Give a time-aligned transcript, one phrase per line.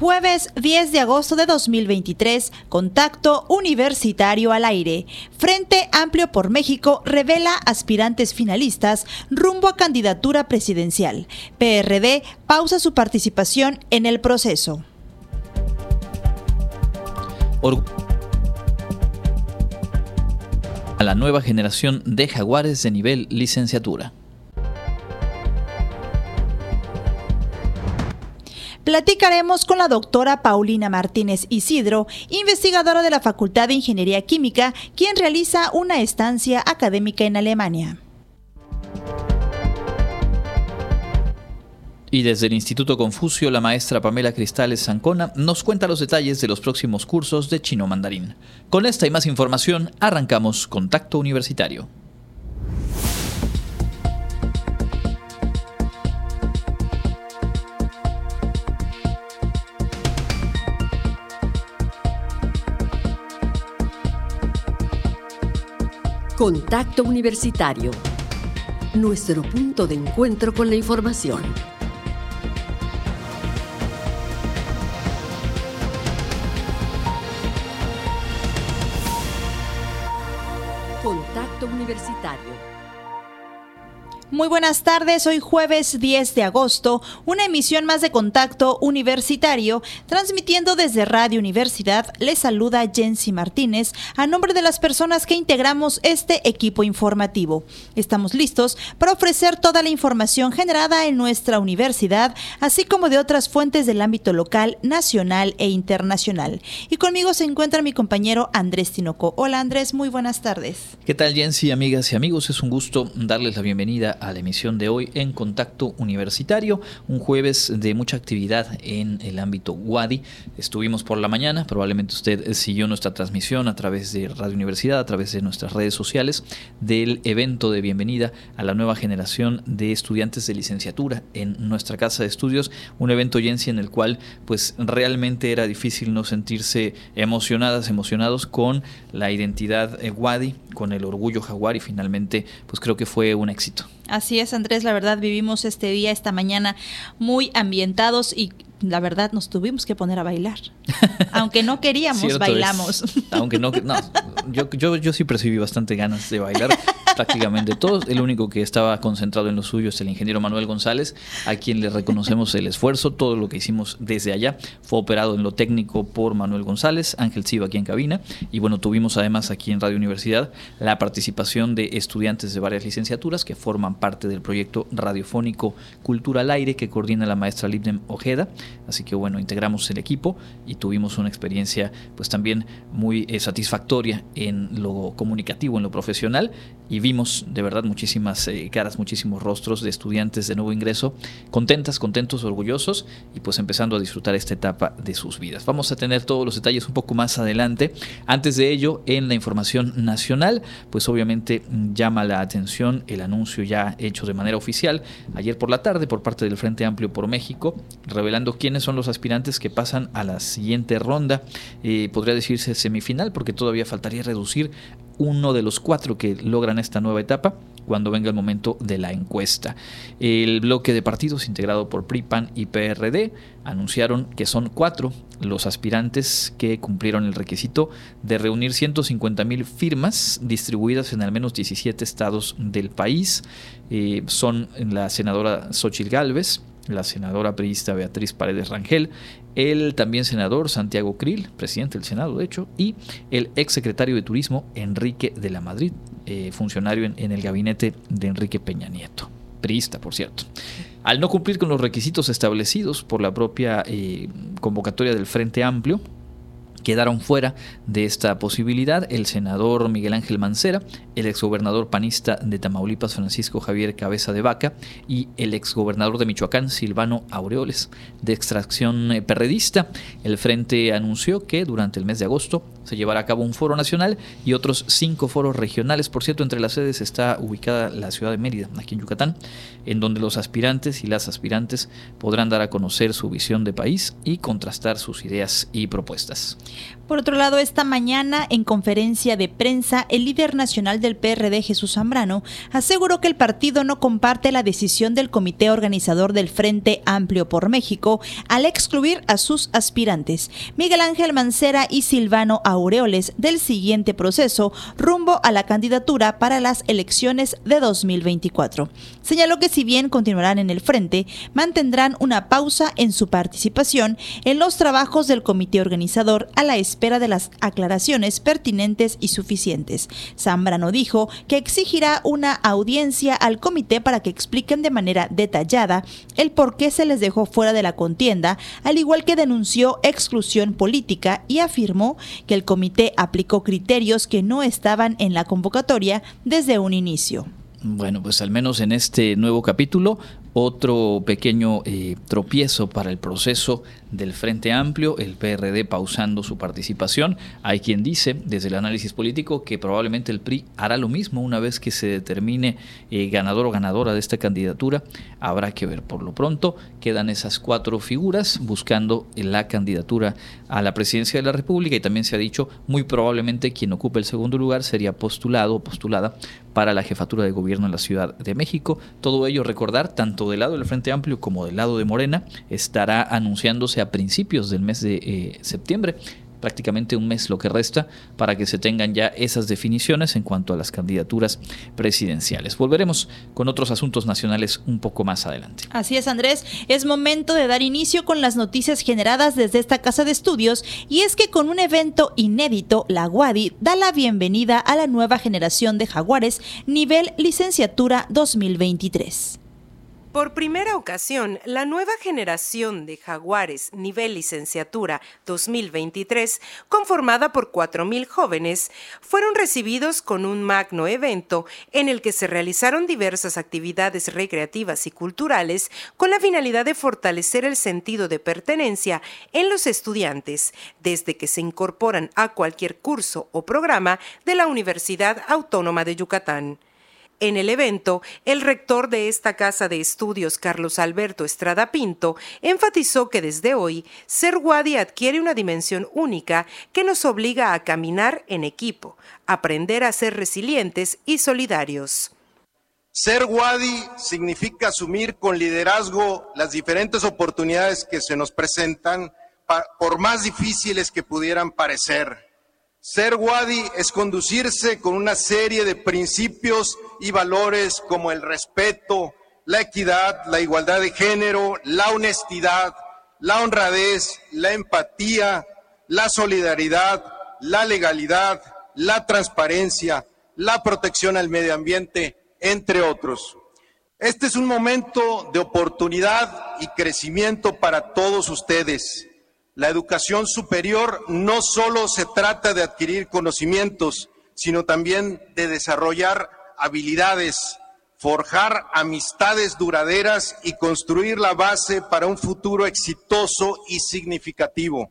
[0.00, 5.04] Jueves 10 de agosto de 2023, contacto universitario al aire.
[5.36, 11.28] Frente Amplio por México revela aspirantes finalistas rumbo a candidatura presidencial.
[11.58, 14.82] PRD pausa su participación en el proceso.
[20.96, 24.14] a la nueva generación de jaguares de nivel licenciatura.
[28.90, 35.14] Platicaremos con la doctora Paulina Martínez Isidro, investigadora de la Facultad de Ingeniería Química, quien
[35.14, 37.98] realiza una estancia académica en Alemania.
[42.10, 46.48] Y desde el Instituto Confucio, la maestra Pamela Cristales Zancona nos cuenta los detalles de
[46.48, 48.34] los próximos cursos de chino mandarín.
[48.70, 51.86] Con esta y más información, arrancamos Contacto Universitario.
[66.40, 67.90] Contacto Universitario.
[68.94, 71.42] Nuestro punto de encuentro con la información.
[84.30, 90.76] Muy buenas tardes, hoy jueves 10 de agosto, una emisión más de Contacto Universitario, transmitiendo
[90.76, 96.48] desde Radio Universidad, les saluda Jensi Martínez a nombre de las personas que integramos este
[96.48, 97.64] equipo informativo.
[97.96, 103.48] Estamos listos para ofrecer toda la información generada en nuestra universidad, así como de otras
[103.48, 106.62] fuentes del ámbito local, nacional e internacional.
[106.88, 109.34] Y conmigo se encuentra mi compañero Andrés Tinoco.
[109.36, 110.78] Hola Andrés, muy buenas tardes.
[111.04, 112.50] ¿Qué tal Jensi, amigas y amigos?
[112.50, 117.18] Es un gusto darles la bienvenida a la emisión de hoy en Contacto Universitario, un
[117.18, 120.22] jueves de mucha actividad en el ámbito WADI.
[120.56, 125.06] Estuvimos por la mañana, probablemente usted siguió nuestra transmisión a través de Radio Universidad, a
[125.06, 126.44] través de nuestras redes sociales,
[126.80, 132.22] del evento de bienvenida a la nueva generación de estudiantes de licenciatura en nuestra casa
[132.22, 137.88] de estudios, un evento Jensi en el cual pues realmente era difícil no sentirse emocionadas,
[137.88, 143.06] emocionados con la identidad eh, WADI, con el orgullo jaguar y finalmente pues creo que
[143.06, 143.84] fue un éxito.
[144.10, 146.74] Así es, Andrés, la verdad vivimos este día, esta mañana
[147.20, 150.58] muy ambientados y la verdad nos tuvimos que poner a bailar.
[151.32, 153.04] Aunque no queríamos, bailamos.
[153.30, 153.94] Aunque no, no
[154.50, 156.70] yo, yo, yo sí percibí bastante ganas de bailar
[157.16, 158.08] prácticamente todos.
[158.08, 161.14] El único que estaba concentrado en lo suyo es el ingeniero Manuel González,
[161.46, 163.12] a quien le reconocemos el esfuerzo.
[163.12, 167.44] Todo lo que hicimos desde allá fue operado en lo técnico por Manuel González, Ángel
[167.44, 168.20] Silva aquí en cabina.
[168.50, 173.44] Y bueno, tuvimos además aquí en Radio Universidad la participación de estudiantes de varias licenciaturas
[173.44, 178.48] que forman parte del proyecto radiofónico Cultura al Aire que coordina la maestra Libnem Ojeda.
[178.86, 180.36] Así que bueno, integramos el equipo
[180.66, 186.50] y tuvimos una experiencia pues también muy eh, satisfactoria en lo comunicativo, en lo profesional
[186.90, 191.14] y vimos de verdad muchísimas eh, caras, muchísimos rostros de estudiantes de nuevo ingreso,
[191.50, 195.64] contentas, contentos, orgullosos y pues empezando a disfrutar esta etapa de sus vidas.
[195.64, 197.94] Vamos a tener todos los detalles un poco más adelante.
[198.26, 201.62] Antes de ello, en la información nacional, pues obviamente
[201.94, 205.02] llama la atención el anuncio ya hecho de manera oficial
[205.34, 207.76] ayer por la tarde por parte del Frente Amplio por México,
[208.06, 211.42] revelando quiénes son los aspirantes que pasan a la siguiente ronda,
[211.82, 214.70] eh, podría decirse semifinal, porque todavía faltaría reducir
[215.18, 217.54] uno de los cuatro que logran esta nueva etapa
[217.86, 219.74] cuando venga el momento de la encuesta.
[220.20, 223.32] El bloque de partidos integrado por PRIPAN y PRD
[223.64, 227.90] anunciaron que son cuatro los aspirantes que cumplieron el requisito
[228.22, 233.42] de reunir 150 mil firmas distribuidas en al menos 17 estados del país.
[233.90, 236.60] Eh, son la senadora Xochitl Gálvez,
[236.90, 239.10] la senadora priista Beatriz Paredes Rangel,
[239.54, 242.94] el también senador Santiago Krill, presidente del Senado de hecho, y
[243.30, 245.92] el exsecretario de Turismo Enrique de la Madrid,
[246.26, 249.28] eh, funcionario en, el gabinete de Enrique Peña Nieto,
[249.60, 250.44] priista por cierto.
[251.02, 254.28] Al no cumplir con los requisitos establecidos por la propia eh,
[254.60, 256.00] convocatoria del Frente Amplio,
[256.82, 257.54] Quedaron fuera
[257.86, 260.82] de esta posibilidad el senador Miguel Ángel Mancera,
[261.16, 264.74] el exgobernador panista de Tamaulipas Francisco Javier Cabeza de Vaca
[265.08, 267.90] y el exgobernador de Michoacán Silvano Aureoles,
[268.22, 269.88] de extracción eh, perredista.
[270.24, 273.76] El frente anunció que durante el mes de agosto se llevará a cabo un foro
[273.76, 276.08] nacional y otros cinco foros regionales.
[276.08, 279.36] Por cierto, entre las sedes está ubicada la ciudad de Mérida, aquí en Yucatán,
[279.86, 281.88] en donde los aspirantes y las aspirantes
[282.18, 286.58] podrán dar a conocer su visión de país y contrastar sus ideas y propuestas.
[287.10, 291.94] Por otro lado, esta mañana, en conferencia de prensa, el líder nacional del PRD, Jesús
[291.94, 297.48] Zambrano, aseguró que el partido no comparte la decisión del comité organizador del Frente Amplio
[297.48, 304.14] por México al excluir a sus aspirantes, Miguel Ángel Mancera y Silvano Aureoles, del siguiente
[304.14, 308.88] proceso rumbo a la candidatura para las elecciones de 2024.
[309.22, 314.58] Señaló que si bien continuarán en el frente, mantendrán una pausa en su participación en
[314.58, 320.08] los trabajos del comité organizador a la espera de las aclaraciones pertinentes y suficientes.
[320.38, 326.04] Zambrano dijo que exigirá una audiencia al comité para que expliquen de manera detallada
[326.36, 330.74] el por qué se les dejó fuera de la contienda, al igual que denunció exclusión
[330.74, 336.78] política y afirmó que el comité aplicó criterios que no estaban en la convocatoria desde
[336.78, 337.46] un inicio.
[337.82, 340.18] Bueno, pues al menos en este nuevo capítulo
[340.52, 347.38] otro pequeño eh, tropiezo para el proceso del Frente Amplio, el PRD pausando su participación.
[347.62, 351.58] Hay quien dice, desde el análisis político, que probablemente el PRI hará lo mismo una
[351.58, 352.76] vez que se determine
[353.10, 355.02] eh, ganador o ganadora de esta candidatura.
[355.38, 356.02] Habrá que ver.
[356.02, 360.34] Por lo pronto, quedan esas cuatro figuras buscando la candidatura
[360.68, 364.18] a la presidencia de la República y también se ha dicho, muy probablemente quien ocupe
[364.18, 366.36] el segundo lugar sería postulado o postulada
[366.72, 368.98] para la jefatura de gobierno en la Ciudad de México.
[369.20, 373.22] Todo ello recordar, tanto del lado del Frente Amplio como del lado de Morena, estará
[373.22, 376.16] anunciándose a principios del mes de eh, septiembre
[376.60, 380.74] prácticamente un mes lo que resta para que se tengan ya esas definiciones en cuanto
[380.74, 381.58] a las candidaturas
[381.96, 382.76] presidenciales.
[382.76, 385.84] Volveremos con otros asuntos nacionales un poco más adelante.
[385.90, 386.64] Así es, Andrés.
[386.88, 391.20] Es momento de dar inicio con las noticias generadas desde esta casa de estudios y
[391.20, 395.98] es que con un evento inédito, la Guadi da la bienvenida a la nueva generación
[395.98, 399.59] de jaguares nivel licenciatura 2023.
[400.32, 408.92] Por primera ocasión, la nueva generación de Jaguares nivel licenciatura 2023, conformada por 4.000 jóvenes,
[409.20, 415.10] fueron recibidos con un magno evento en el que se realizaron diversas actividades recreativas y
[415.10, 421.48] culturales con la finalidad de fortalecer el sentido de pertenencia en los estudiantes desde que
[421.48, 426.78] se incorporan a cualquier curso o programa de la Universidad Autónoma de Yucatán.
[427.40, 433.30] En el evento, el rector de esta casa de estudios, Carlos Alberto Estrada Pinto, enfatizó
[433.30, 438.62] que desde hoy, ser Wadi adquiere una dimensión única que nos obliga a caminar en
[438.62, 439.16] equipo,
[439.46, 442.32] aprender a ser resilientes y solidarios.
[443.10, 449.32] Ser Wadi significa asumir con liderazgo las diferentes oportunidades que se nos presentan,
[449.98, 452.49] por más difíciles que pudieran parecer.
[453.02, 459.80] Ser Wadi es conducirse con una serie de principios y valores como el respeto, la
[459.80, 462.94] equidad, la igualdad de género, la honestidad,
[463.38, 465.66] la honradez, la empatía,
[466.08, 467.24] la solidaridad,
[467.60, 468.62] la legalidad,
[468.94, 470.26] la transparencia,
[470.56, 473.56] la protección al medio ambiente, entre otros.
[474.18, 479.29] Este es un momento de oportunidad y crecimiento para todos ustedes
[479.74, 487.78] la educación superior no solo se trata de adquirir conocimientos, sino también de desarrollar habilidades,
[488.16, 495.10] forjar amistades duraderas y construir la base para un futuro exitoso y significativo.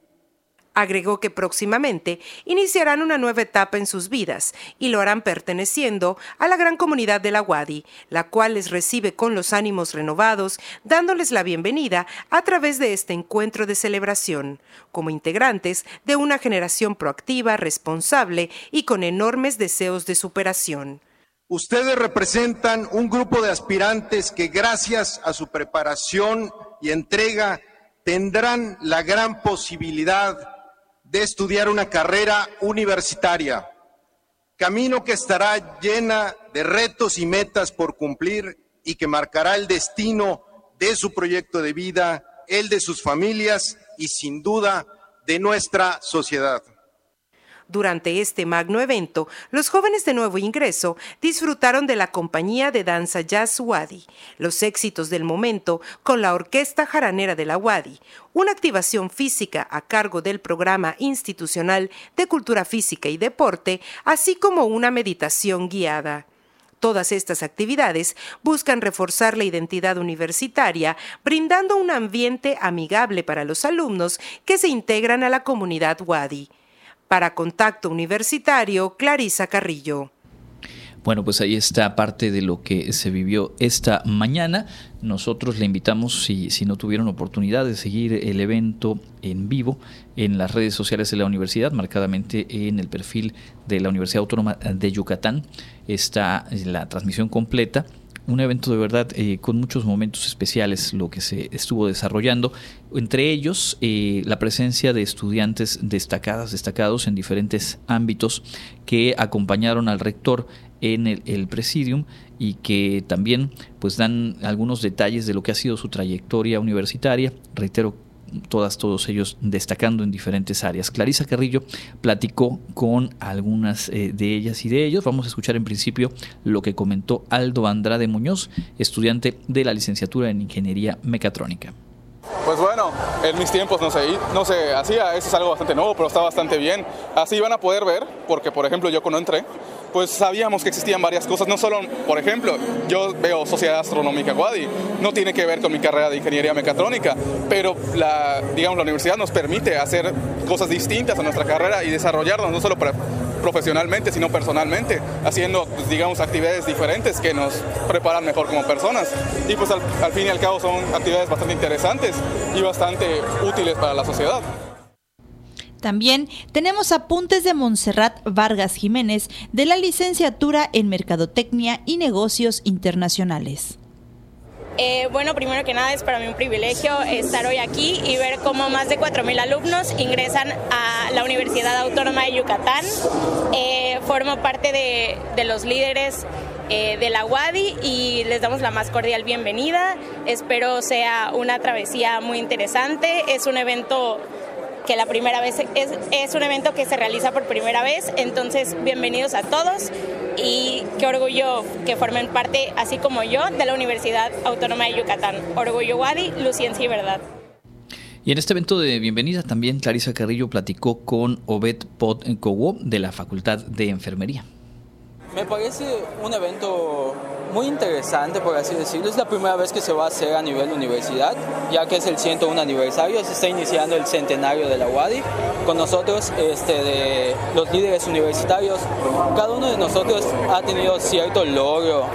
[0.79, 6.47] Agregó que próximamente iniciarán una nueva etapa en sus vidas y lo harán perteneciendo a
[6.47, 11.31] la gran comunidad de la Wadi, la cual les recibe con los ánimos renovados, dándoles
[11.31, 14.61] la bienvenida a través de este encuentro de celebración,
[14.93, 21.01] como integrantes de una generación proactiva, responsable y con enormes deseos de superación.
[21.49, 27.59] Ustedes representan un grupo de aspirantes que gracias a su preparación y entrega
[28.05, 30.58] tendrán la gran posibilidad
[31.09, 33.67] de estudiar una carrera universitaria,
[34.55, 40.43] camino que estará llena de retos y metas por cumplir y que marcará el destino
[40.77, 44.85] de su proyecto de vida, el de sus familias y sin duda
[45.25, 46.61] de nuestra sociedad.
[47.69, 53.21] Durante este magno evento, los jóvenes de nuevo ingreso disfrutaron de la compañía de danza
[53.21, 54.07] Jazz Wadi,
[54.39, 57.99] los éxitos del momento con la Orquesta Jaranera de la Wadi,
[58.33, 64.65] una activación física a cargo del Programa Institucional de Cultura Física y Deporte, así como
[64.65, 66.25] una meditación guiada.
[66.79, 74.19] Todas estas actividades buscan reforzar la identidad universitaria, brindando un ambiente amigable para los alumnos
[74.45, 76.49] que se integran a la comunidad Wadi.
[77.09, 80.11] Para Contacto Universitario, Clarisa Carrillo.
[81.03, 84.67] Bueno, pues ahí está parte de lo que se vivió esta mañana.
[85.01, 89.79] Nosotros le invitamos, si, si no tuvieron oportunidad de seguir el evento en vivo
[90.17, 93.33] en las redes sociales de la universidad, marcadamente en el perfil
[93.67, 95.41] de la Universidad Autónoma de Yucatán,
[95.87, 97.87] está la transmisión completa
[98.29, 102.53] un evento de verdad eh, con muchos momentos especiales lo que se estuvo desarrollando,
[102.93, 108.43] entre ellos eh, la presencia de estudiantes destacadas, destacados en diferentes ámbitos
[108.85, 110.47] que acompañaron al rector
[110.81, 112.05] en el, el, presidium
[112.37, 117.33] y que también pues dan algunos detalles de lo que ha sido su trayectoria universitaria.
[117.53, 118.08] Reitero
[118.47, 120.91] todas, todos ellos destacando en diferentes áreas.
[120.91, 121.63] Clarisa Carrillo
[122.01, 125.03] platicó con algunas eh, de ellas y de ellos.
[125.03, 126.11] Vamos a escuchar en principio
[126.43, 131.73] lo que comentó Aldo Andrade Muñoz, estudiante de la licenciatura en Ingeniería Mecatrónica.
[132.45, 132.91] Pues bueno,
[133.23, 133.99] en mis tiempos no se,
[134.33, 136.85] no se hacía, eso es algo bastante nuevo, pero está bastante bien.
[137.15, 139.43] Así van a poder ver, porque por ejemplo yo cuando entré,
[139.91, 142.57] pues sabíamos que existían varias cosas, no solo, por ejemplo,
[142.87, 144.67] yo veo Sociedad Astronómica Guadi,
[145.01, 147.15] no tiene que ver con mi carrera de ingeniería mecatrónica,
[147.49, 150.13] pero la, digamos, la universidad nos permite hacer
[150.47, 152.93] cosas distintas a nuestra carrera y desarrollarnos no solo para
[153.39, 157.53] profesionalmente, sino personalmente, haciendo, pues, digamos, actividades diferentes que nos
[157.87, 159.11] preparan mejor como personas.
[159.47, 162.15] Y pues al, al fin y al cabo son actividades bastante interesantes
[162.55, 164.41] y bastante útiles para la sociedad.
[165.79, 173.79] También tenemos apuntes de Montserrat Vargas Jiménez de la licenciatura en Mercadotecnia y Negocios Internacionales.
[174.81, 178.39] Eh, bueno, primero que nada es para mí un privilegio estar hoy aquí y ver
[178.39, 182.85] cómo más de 4.000 alumnos ingresan a la Universidad Autónoma de Yucatán.
[183.53, 186.25] Eh, formo parte de, los líderes
[186.69, 189.97] eh, de la UADI y les damos la más cordial bienvenida.
[190.25, 193.35] Espero sea una travesía muy interesante.
[193.35, 194.21] Es un evento
[194.87, 199.33] que la primera vez es, un evento que se realiza por primera vez, entonces bienvenidos
[199.33, 199.91] a todos
[200.43, 205.35] y qué orgullo que formen parte, así como yo, de la Universidad Autónoma de Yucatán.
[205.55, 207.21] Orgullo Wadi, Luciencia y Verdad.
[208.25, 212.99] Y en este evento de bienvenida también Clarisa Carrillo platicó con Obed Pot Cowo de
[212.99, 214.43] la Facultad de Enfermería.
[215.35, 215.85] Me parece
[216.23, 217.13] un evento
[217.53, 219.09] muy interesante, por así decirlo.
[219.09, 221.35] Es la primera vez que se va a hacer a nivel universidad,
[221.71, 225.21] ya que es el 101 aniversario, se está iniciando el centenario de la UADI.
[225.67, 228.79] Con nosotros, este, los líderes universitarios,
[229.35, 232.05] cada uno de nosotros ha tenido cierto logro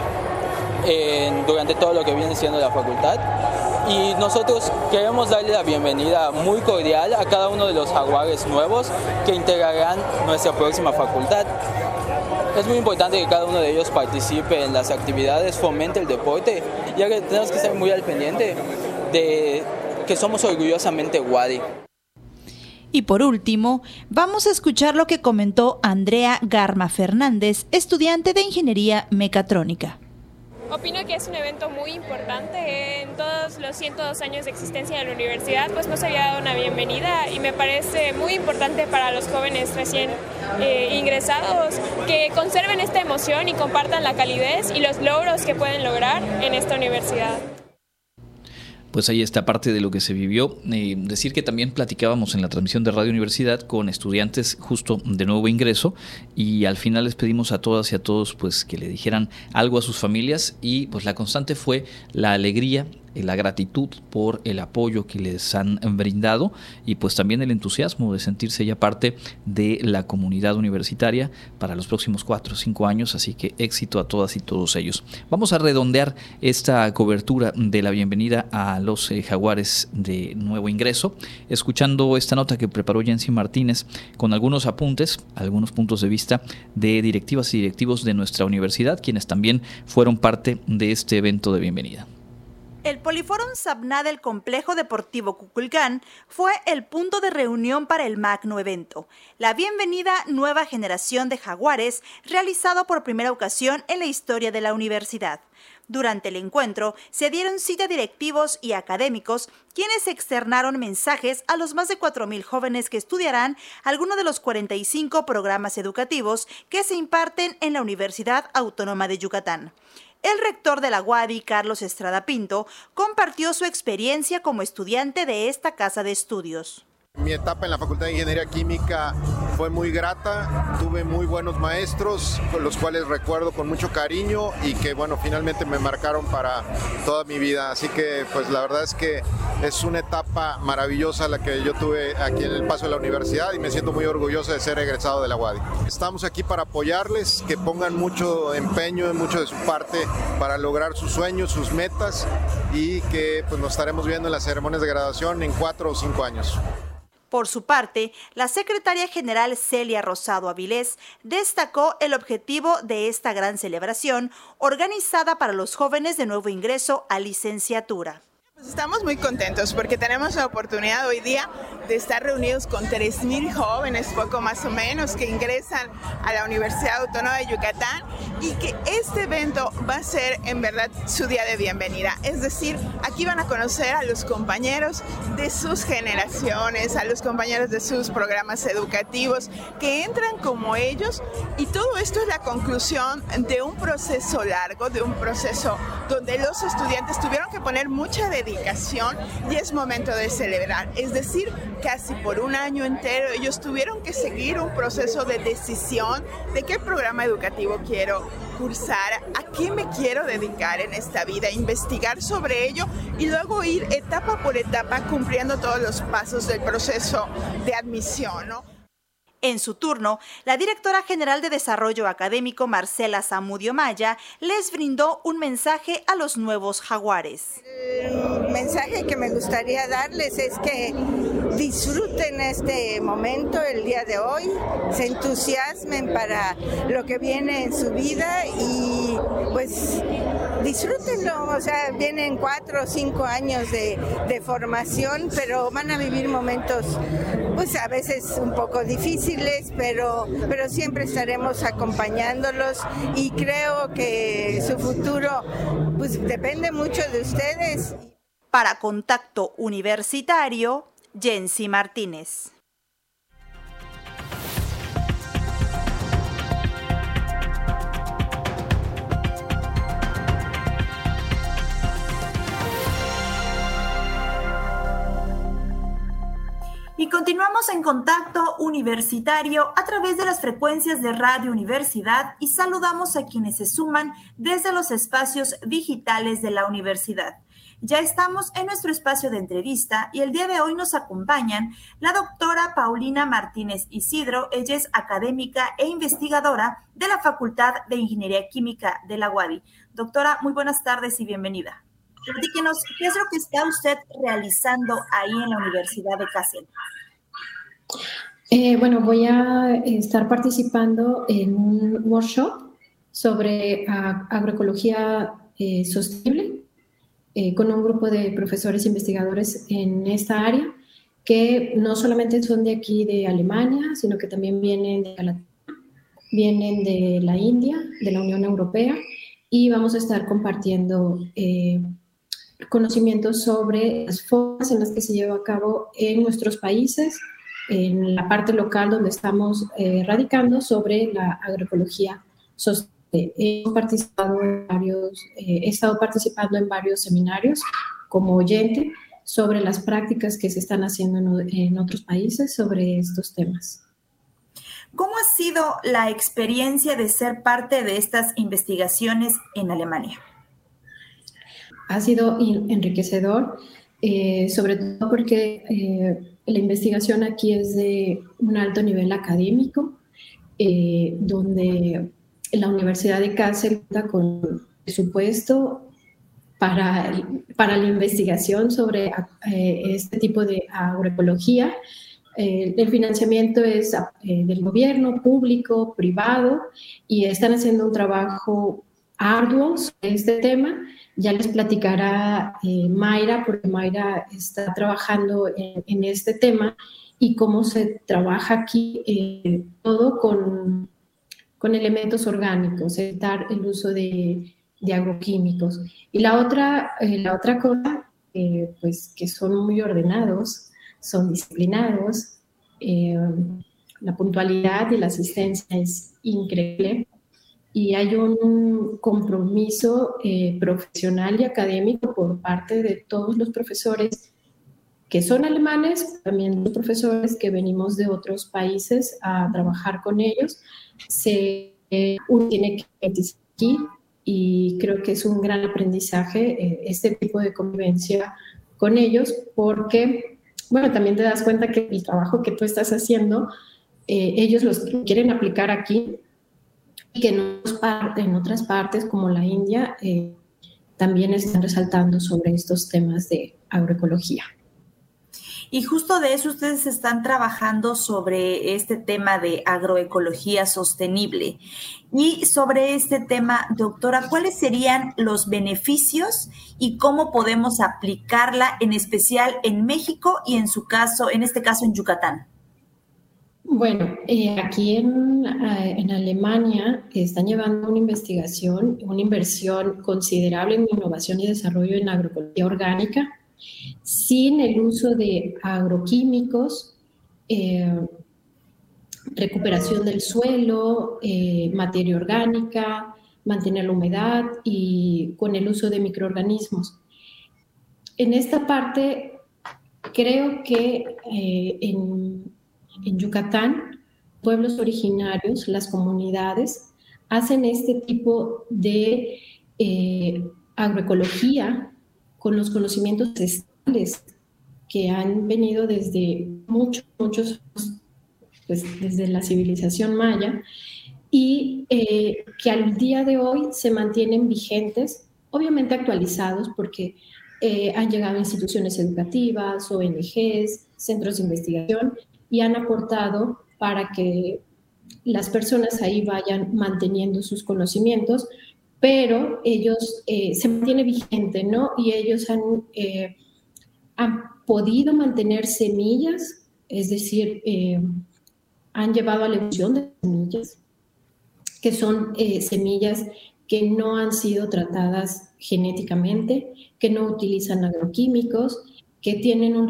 [0.85, 3.18] en, durante todo lo que viene siendo la facultad.
[3.88, 8.88] Y nosotros queremos darle la bienvenida muy cordial a cada uno de los jaguares nuevos
[9.25, 11.47] que integrarán nuestra próxima facultad.
[12.57, 16.63] Es muy importante que cada uno de ellos participe en las actividades, fomente el deporte,
[16.97, 18.55] ya que tenemos que estar muy al pendiente
[19.13, 19.65] de
[20.07, 21.61] que somos orgullosamente Wadi.
[22.93, 29.09] Y por último, vamos a escuchar lo que comentó Andrea Garma Fernández, estudiante de Ingeniería
[29.11, 29.99] Mecatrónica.
[30.75, 33.02] Opino que es un evento muy importante.
[33.02, 36.52] En todos los 102 años de existencia de la universidad, pues nos había dado una
[36.54, 40.11] bienvenida y me parece muy importante para los jóvenes recién
[40.61, 41.76] eh, ingresados
[42.09, 46.54] que conserven esta emoción y compartan la calidez y los logros que pueden lograr en
[46.54, 47.38] esta universidad
[48.95, 50.57] pues ahí está parte de lo que se vivió.
[50.71, 55.27] Eh, decir que también platicábamos en la transmisión de Radio Universidad con estudiantes justo de
[55.27, 55.97] nuevo ingreso
[56.37, 59.79] y al final les pedimos a todas y a todos pues que le dijeran algo
[59.79, 65.06] a sus familias y pues la constante fue la alegría la gratitud por el apoyo
[65.06, 66.52] que les han brindado
[66.87, 69.16] y pues también el entusiasmo de sentirse ya parte
[69.47, 74.09] de la comunidad universitaria para los próximos cuatro o cinco años, así que éxito a
[74.09, 75.04] todas y todos ellos.
[75.30, 81.16] Vamos a redondear esta cobertura de la bienvenida a los eh, jaguares de nuevo ingreso,
[81.49, 86.42] escuchando esta nota que preparó Jensi Martínez con algunos apuntes, algunos puntos de vista
[86.75, 91.61] de directivas y directivos de nuestra universidad, quienes también fueron parte de este evento de
[91.61, 92.06] bienvenida.
[92.85, 98.61] El Poliforum Sabná del Complejo Deportivo Cuculcán fue el punto de reunión para el magno
[98.61, 104.61] evento, la bienvenida nueva generación de jaguares, realizado por primera ocasión en la historia de
[104.61, 105.41] la universidad.
[105.88, 111.88] Durante el encuentro se dieron cita directivos y académicos, quienes externaron mensajes a los más
[111.88, 117.73] de 4.000 jóvenes que estudiarán alguno de los 45 programas educativos que se imparten en
[117.73, 119.73] la Universidad Autónoma de Yucatán.
[120.25, 125.75] El rector de la UADI, Carlos Estrada Pinto, compartió su experiencia como estudiante de esta
[125.75, 126.87] casa de estudios.
[127.25, 129.14] Mi etapa en la Facultad de Ingeniería Química
[129.56, 134.75] fue muy grata, tuve muy buenos maestros, con los cuales recuerdo con mucho cariño y
[134.75, 136.62] que bueno, finalmente me marcaron para
[137.06, 137.71] toda mi vida.
[137.71, 139.23] Así que pues la verdad es que
[139.62, 143.54] es una etapa maravillosa la que yo tuve aquí en el paso de la universidad
[143.54, 145.61] y me siento muy orgulloso de ser egresado de la UADI.
[145.87, 150.06] Estamos aquí para apoyarles, que pongan mucho empeño, mucho de su parte
[150.38, 152.26] para lograr sus sueños, sus metas
[152.75, 156.23] y que pues nos estaremos viendo en las ceremonias de graduación en cuatro o cinco
[156.23, 156.59] años.
[157.35, 163.59] Por su parte, la secretaria general Celia Rosado Avilés destacó el objetivo de esta gran
[163.59, 168.23] celebración organizada para los jóvenes de nuevo ingreso a licenciatura.
[168.57, 171.51] Pues estamos muy contentos porque tenemos la oportunidad hoy día
[171.89, 175.91] de estar reunidos con 3.000 jóvenes, poco más o menos, que ingresan
[176.23, 178.05] a la Universidad Autónoma de Yucatán
[178.41, 182.17] y que este evento va a ser en verdad su día de bienvenida.
[182.23, 185.03] Es decir, aquí van a conocer a los compañeros
[185.37, 191.25] de sus generaciones, a los compañeros de sus programas educativos que entran como ellos
[191.59, 195.77] y todo esto es la conclusión de un proceso largo, de un proceso
[196.09, 199.17] donde los estudiantes tuvieron que poner mucha dedicación
[199.51, 200.89] y es momento de celebrar.
[200.97, 206.25] Es decir, casi por un año entero ellos tuvieron que seguir un proceso de decisión
[206.53, 212.23] de qué programa educativo quiero cursar, a qué me quiero dedicar en esta vida, investigar
[212.23, 212.87] sobre ello
[213.19, 217.27] y luego ir etapa por etapa cumpliendo todos los pasos del proceso
[217.65, 218.49] de admisión.
[218.49, 218.74] ¿no?
[219.45, 225.39] En su turno, la directora general de Desarrollo Académico, Marcela Zamudio Maya, les brindó un
[225.39, 227.61] mensaje a los nuevos jaguares.
[227.63, 230.95] El mensaje que me gustaría darles es que
[231.59, 234.51] disfruten este momento, el día de hoy,
[234.95, 236.57] se entusiasmen para
[236.89, 239.19] lo que viene en su vida y
[239.53, 240.01] pues
[240.63, 241.51] disfrútenlo.
[241.55, 246.99] O sea, vienen cuatro o cinco años de, de formación, pero van a vivir momentos
[247.55, 249.34] pues a veces un poco difíciles
[249.76, 252.81] pero, pero siempre estaremos acompañándolos
[253.14, 255.43] y creo que su futuro
[255.97, 257.97] pues, depende mucho de ustedes.
[258.50, 260.87] Para Contacto Universitario,
[261.21, 262.54] Jensi Martínez.
[277.25, 283.25] Continuamos en contacto universitario a través de las frecuencias de Radio Universidad y saludamos a
[283.25, 287.38] quienes se suman desde los espacios digitales de la universidad.
[287.81, 292.12] Ya estamos en nuestro espacio de entrevista y el día de hoy nos acompañan la
[292.12, 294.51] doctora Paulina Martínez Isidro.
[294.53, 299.62] Ella es académica e investigadora de la Facultad de Ingeniería Química de la UADI.
[299.94, 301.85] Doctora, muy buenas tardes y bienvenida.
[302.27, 306.68] Platíquenos, ¿qué es lo que está usted realizando ahí en la Universidad de Kassel?
[308.50, 312.74] Eh, bueno, voy a estar participando en un workshop
[313.11, 316.61] sobre agroecología eh, sostenible
[317.35, 320.72] eh, con un grupo de profesores e investigadores en esta área
[321.24, 325.37] que no solamente son de aquí de Alemania, sino que también vienen de
[326.30, 328.94] vienen de la India, de la Unión Europea,
[329.48, 331.20] y vamos a estar compartiendo
[332.68, 337.20] conocimientos sobre las formas en las que se lleva a cabo en nuestros países,
[337.68, 342.24] en la parte local donde estamos eh, radicando sobre la agroecología
[342.57, 342.94] sostenible.
[343.16, 347.61] He, participado en varios, eh, he estado participando en varios seminarios
[348.09, 353.33] como oyente sobre las prácticas que se están haciendo en, en otros países sobre estos
[353.33, 353.85] temas.
[354.96, 360.18] ¿Cómo ha sido la experiencia de ser parte de estas investigaciones en Alemania?
[361.88, 363.59] ha sido enriquecedor,
[364.03, 369.98] eh, sobre todo porque eh, la investigación aquí es de un alto nivel académico,
[370.59, 372.11] eh, donde
[372.52, 375.88] la Universidad de Kassel cuenta con presupuesto
[376.59, 377.12] para,
[377.57, 379.11] para la investigación sobre
[379.44, 381.74] este tipo de agroecología.
[382.37, 386.61] el financiamiento es del gobierno, público, privado,
[387.09, 388.85] y están haciendo un trabajo
[389.18, 390.77] arduo sobre este tema
[391.16, 396.77] ya les platicará eh, Mayra, porque Mayra está trabajando en, este tema
[397.18, 400.88] y cómo se trabaja aquí eh, todo con,
[401.59, 405.81] con, elementos orgánicos, evitar el uso de, de agroquímicos.
[406.11, 408.11] Y la otra, eh, la otra cosa,
[408.81, 412.38] pues que son muy ordenados, son disciplinados,
[412.81, 417.07] la puntualidad y la asistencia es increíble
[417.77, 424.33] y hay un compromiso eh, profesional y académico por parte de todos los profesores
[425.09, 430.61] que son alemanes, también profesores que venimos de otros países a trabajar con ellos.
[431.09, 431.75] Se,
[432.29, 433.77] uno tiene que aquí
[434.25, 438.35] y creo que es un gran aprendizaje eh, este tipo de convivencia
[438.77, 440.39] con ellos porque,
[440.71, 443.49] bueno, también te das cuenta que el trabajo que tú estás haciendo,
[444.07, 446.21] eh, ellos los quieren aplicar aquí
[447.14, 450.37] y que en, otras partes como la India eh,
[450.96, 454.44] también están resaltando sobre estos temas de agroecología.
[455.70, 461.59] Y justo de eso ustedes están trabajando sobre este tema de agroecología sostenible.
[462.12, 466.48] Y sobre este tema, doctora, ¿cuáles serían los beneficios
[466.79, 471.85] y cómo podemos aplicarla en especial en México y en su caso, en este caso
[471.85, 472.54] en Yucatán?
[473.66, 480.87] Bueno, eh, aquí en, eh, en, Alemania están llevando una investigación, una inversión considerable en
[480.90, 483.40] innovación y desarrollo en agroecología orgánica
[484.03, 486.94] sin el uso de agroquímicos,
[487.48, 488.07] eh,
[489.35, 493.14] recuperación del suelo, eh, materia orgánica,
[493.46, 496.98] mantener la humedad y con el uso de microorganismos.
[498.18, 499.40] En esta parte,
[500.12, 502.53] creo que en,
[503.04, 504.00] en Yucatán,
[504.42, 506.92] pueblos originarios, las comunidades,
[507.28, 509.40] hacen este tipo de
[510.76, 511.92] agroecología
[512.38, 514.24] con los conocimientos ancestrales
[514.88, 517.61] que han venido desde muchos, muchos,
[518.66, 520.62] pues desde la civilización maya
[521.30, 527.16] y eh, que al día de hoy se mantienen vigentes, obviamente actualizados porque
[527.61, 532.12] eh, han llegado instituciones educativas, ONGs, centros de investigación
[532.50, 534.61] y han aportado para que
[535.24, 538.48] las personas ahí vayan manteniendo sus conocimientos,
[539.00, 541.90] pero ellos eh, se mantiene vigente, ¿no?
[541.98, 543.37] Y ellos han, eh,
[544.16, 548.00] han podido mantener semillas, es decir, eh,
[548.92, 550.78] han llevado a la evolución de semillas,
[551.83, 553.26] que son semillas
[553.68, 558.85] que no han sido tratadas genéticamente, que no utilizan agroquímicos,
[559.25, 559.89] que tienen un,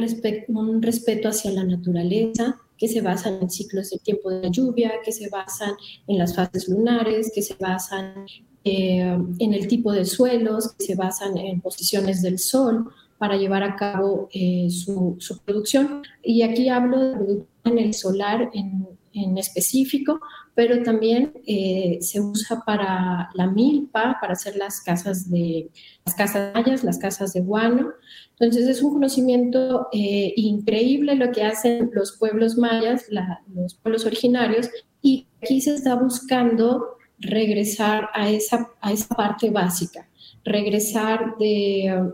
[0.80, 5.28] respeto hacia la naturaleza, que se basan en ciclos de tiempo de lluvia, que se
[5.28, 5.72] basan
[6.06, 8.26] en las fases lunares, que se basan
[8.62, 13.64] eh, en el tipo de suelos, que se basan en posiciones del sol para llevar
[13.64, 16.04] a cabo eh, su, producción.
[16.22, 20.20] Y aquí hablo de producción en el solar en, en específico,
[20.54, 25.70] pero también eh, se usa para la milpa, para hacer las casas de
[26.04, 27.92] las casas mayas, las casas de guano.
[28.38, 33.06] Entonces es un conocimiento increíble lo que hacen los pueblos mayas,
[33.54, 34.68] los pueblos originarios,
[35.00, 40.08] y aquí se está buscando regresar a esa, a esa parte básica,
[40.44, 42.12] regresar de,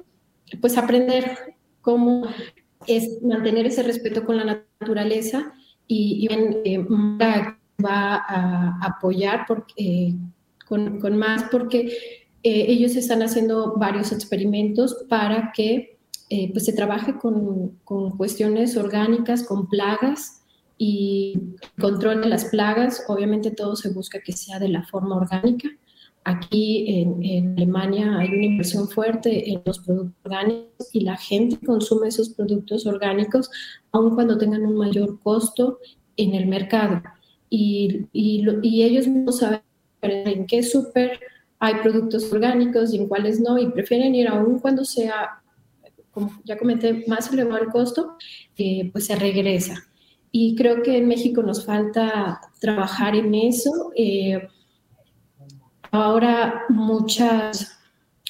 [0.61, 2.27] pues aprender cómo
[2.87, 5.53] es mantener ese respeto con la naturaleza
[5.87, 10.15] y, y eh, va a apoyar porque,
[10.67, 11.87] con, con, más porque
[12.43, 15.99] eh, ellos están haciendo varios experimentos para que
[16.31, 20.41] eh, pues se trabaje con, con cuestiones orgánicas, con plagas,
[20.83, 21.35] y
[21.79, 23.05] control de las plagas.
[23.07, 25.69] Obviamente todo se busca que sea de la forma orgánica.
[26.25, 32.09] Aquí en, Alemania hay una inversión fuerte en los productos orgánicos y la gente consume
[32.09, 33.51] esos productos orgánicos
[33.93, 35.81] aun cuando tengan un mayor costo
[36.17, 37.03] en el mercado.
[37.51, 39.61] Y, y, ellos no saben
[40.01, 41.21] en qué súper
[41.59, 45.40] hay productos orgánicos y en cuáles no, y prefieren ir aún cuando sea,
[46.21, 48.17] como ya comenté, más elevado el costo,
[48.57, 49.91] eh, pues se regresa
[50.33, 53.93] y creo que en México nos falta trabajar en eso.
[53.97, 54.49] Eh,
[55.91, 57.79] ahora muchas,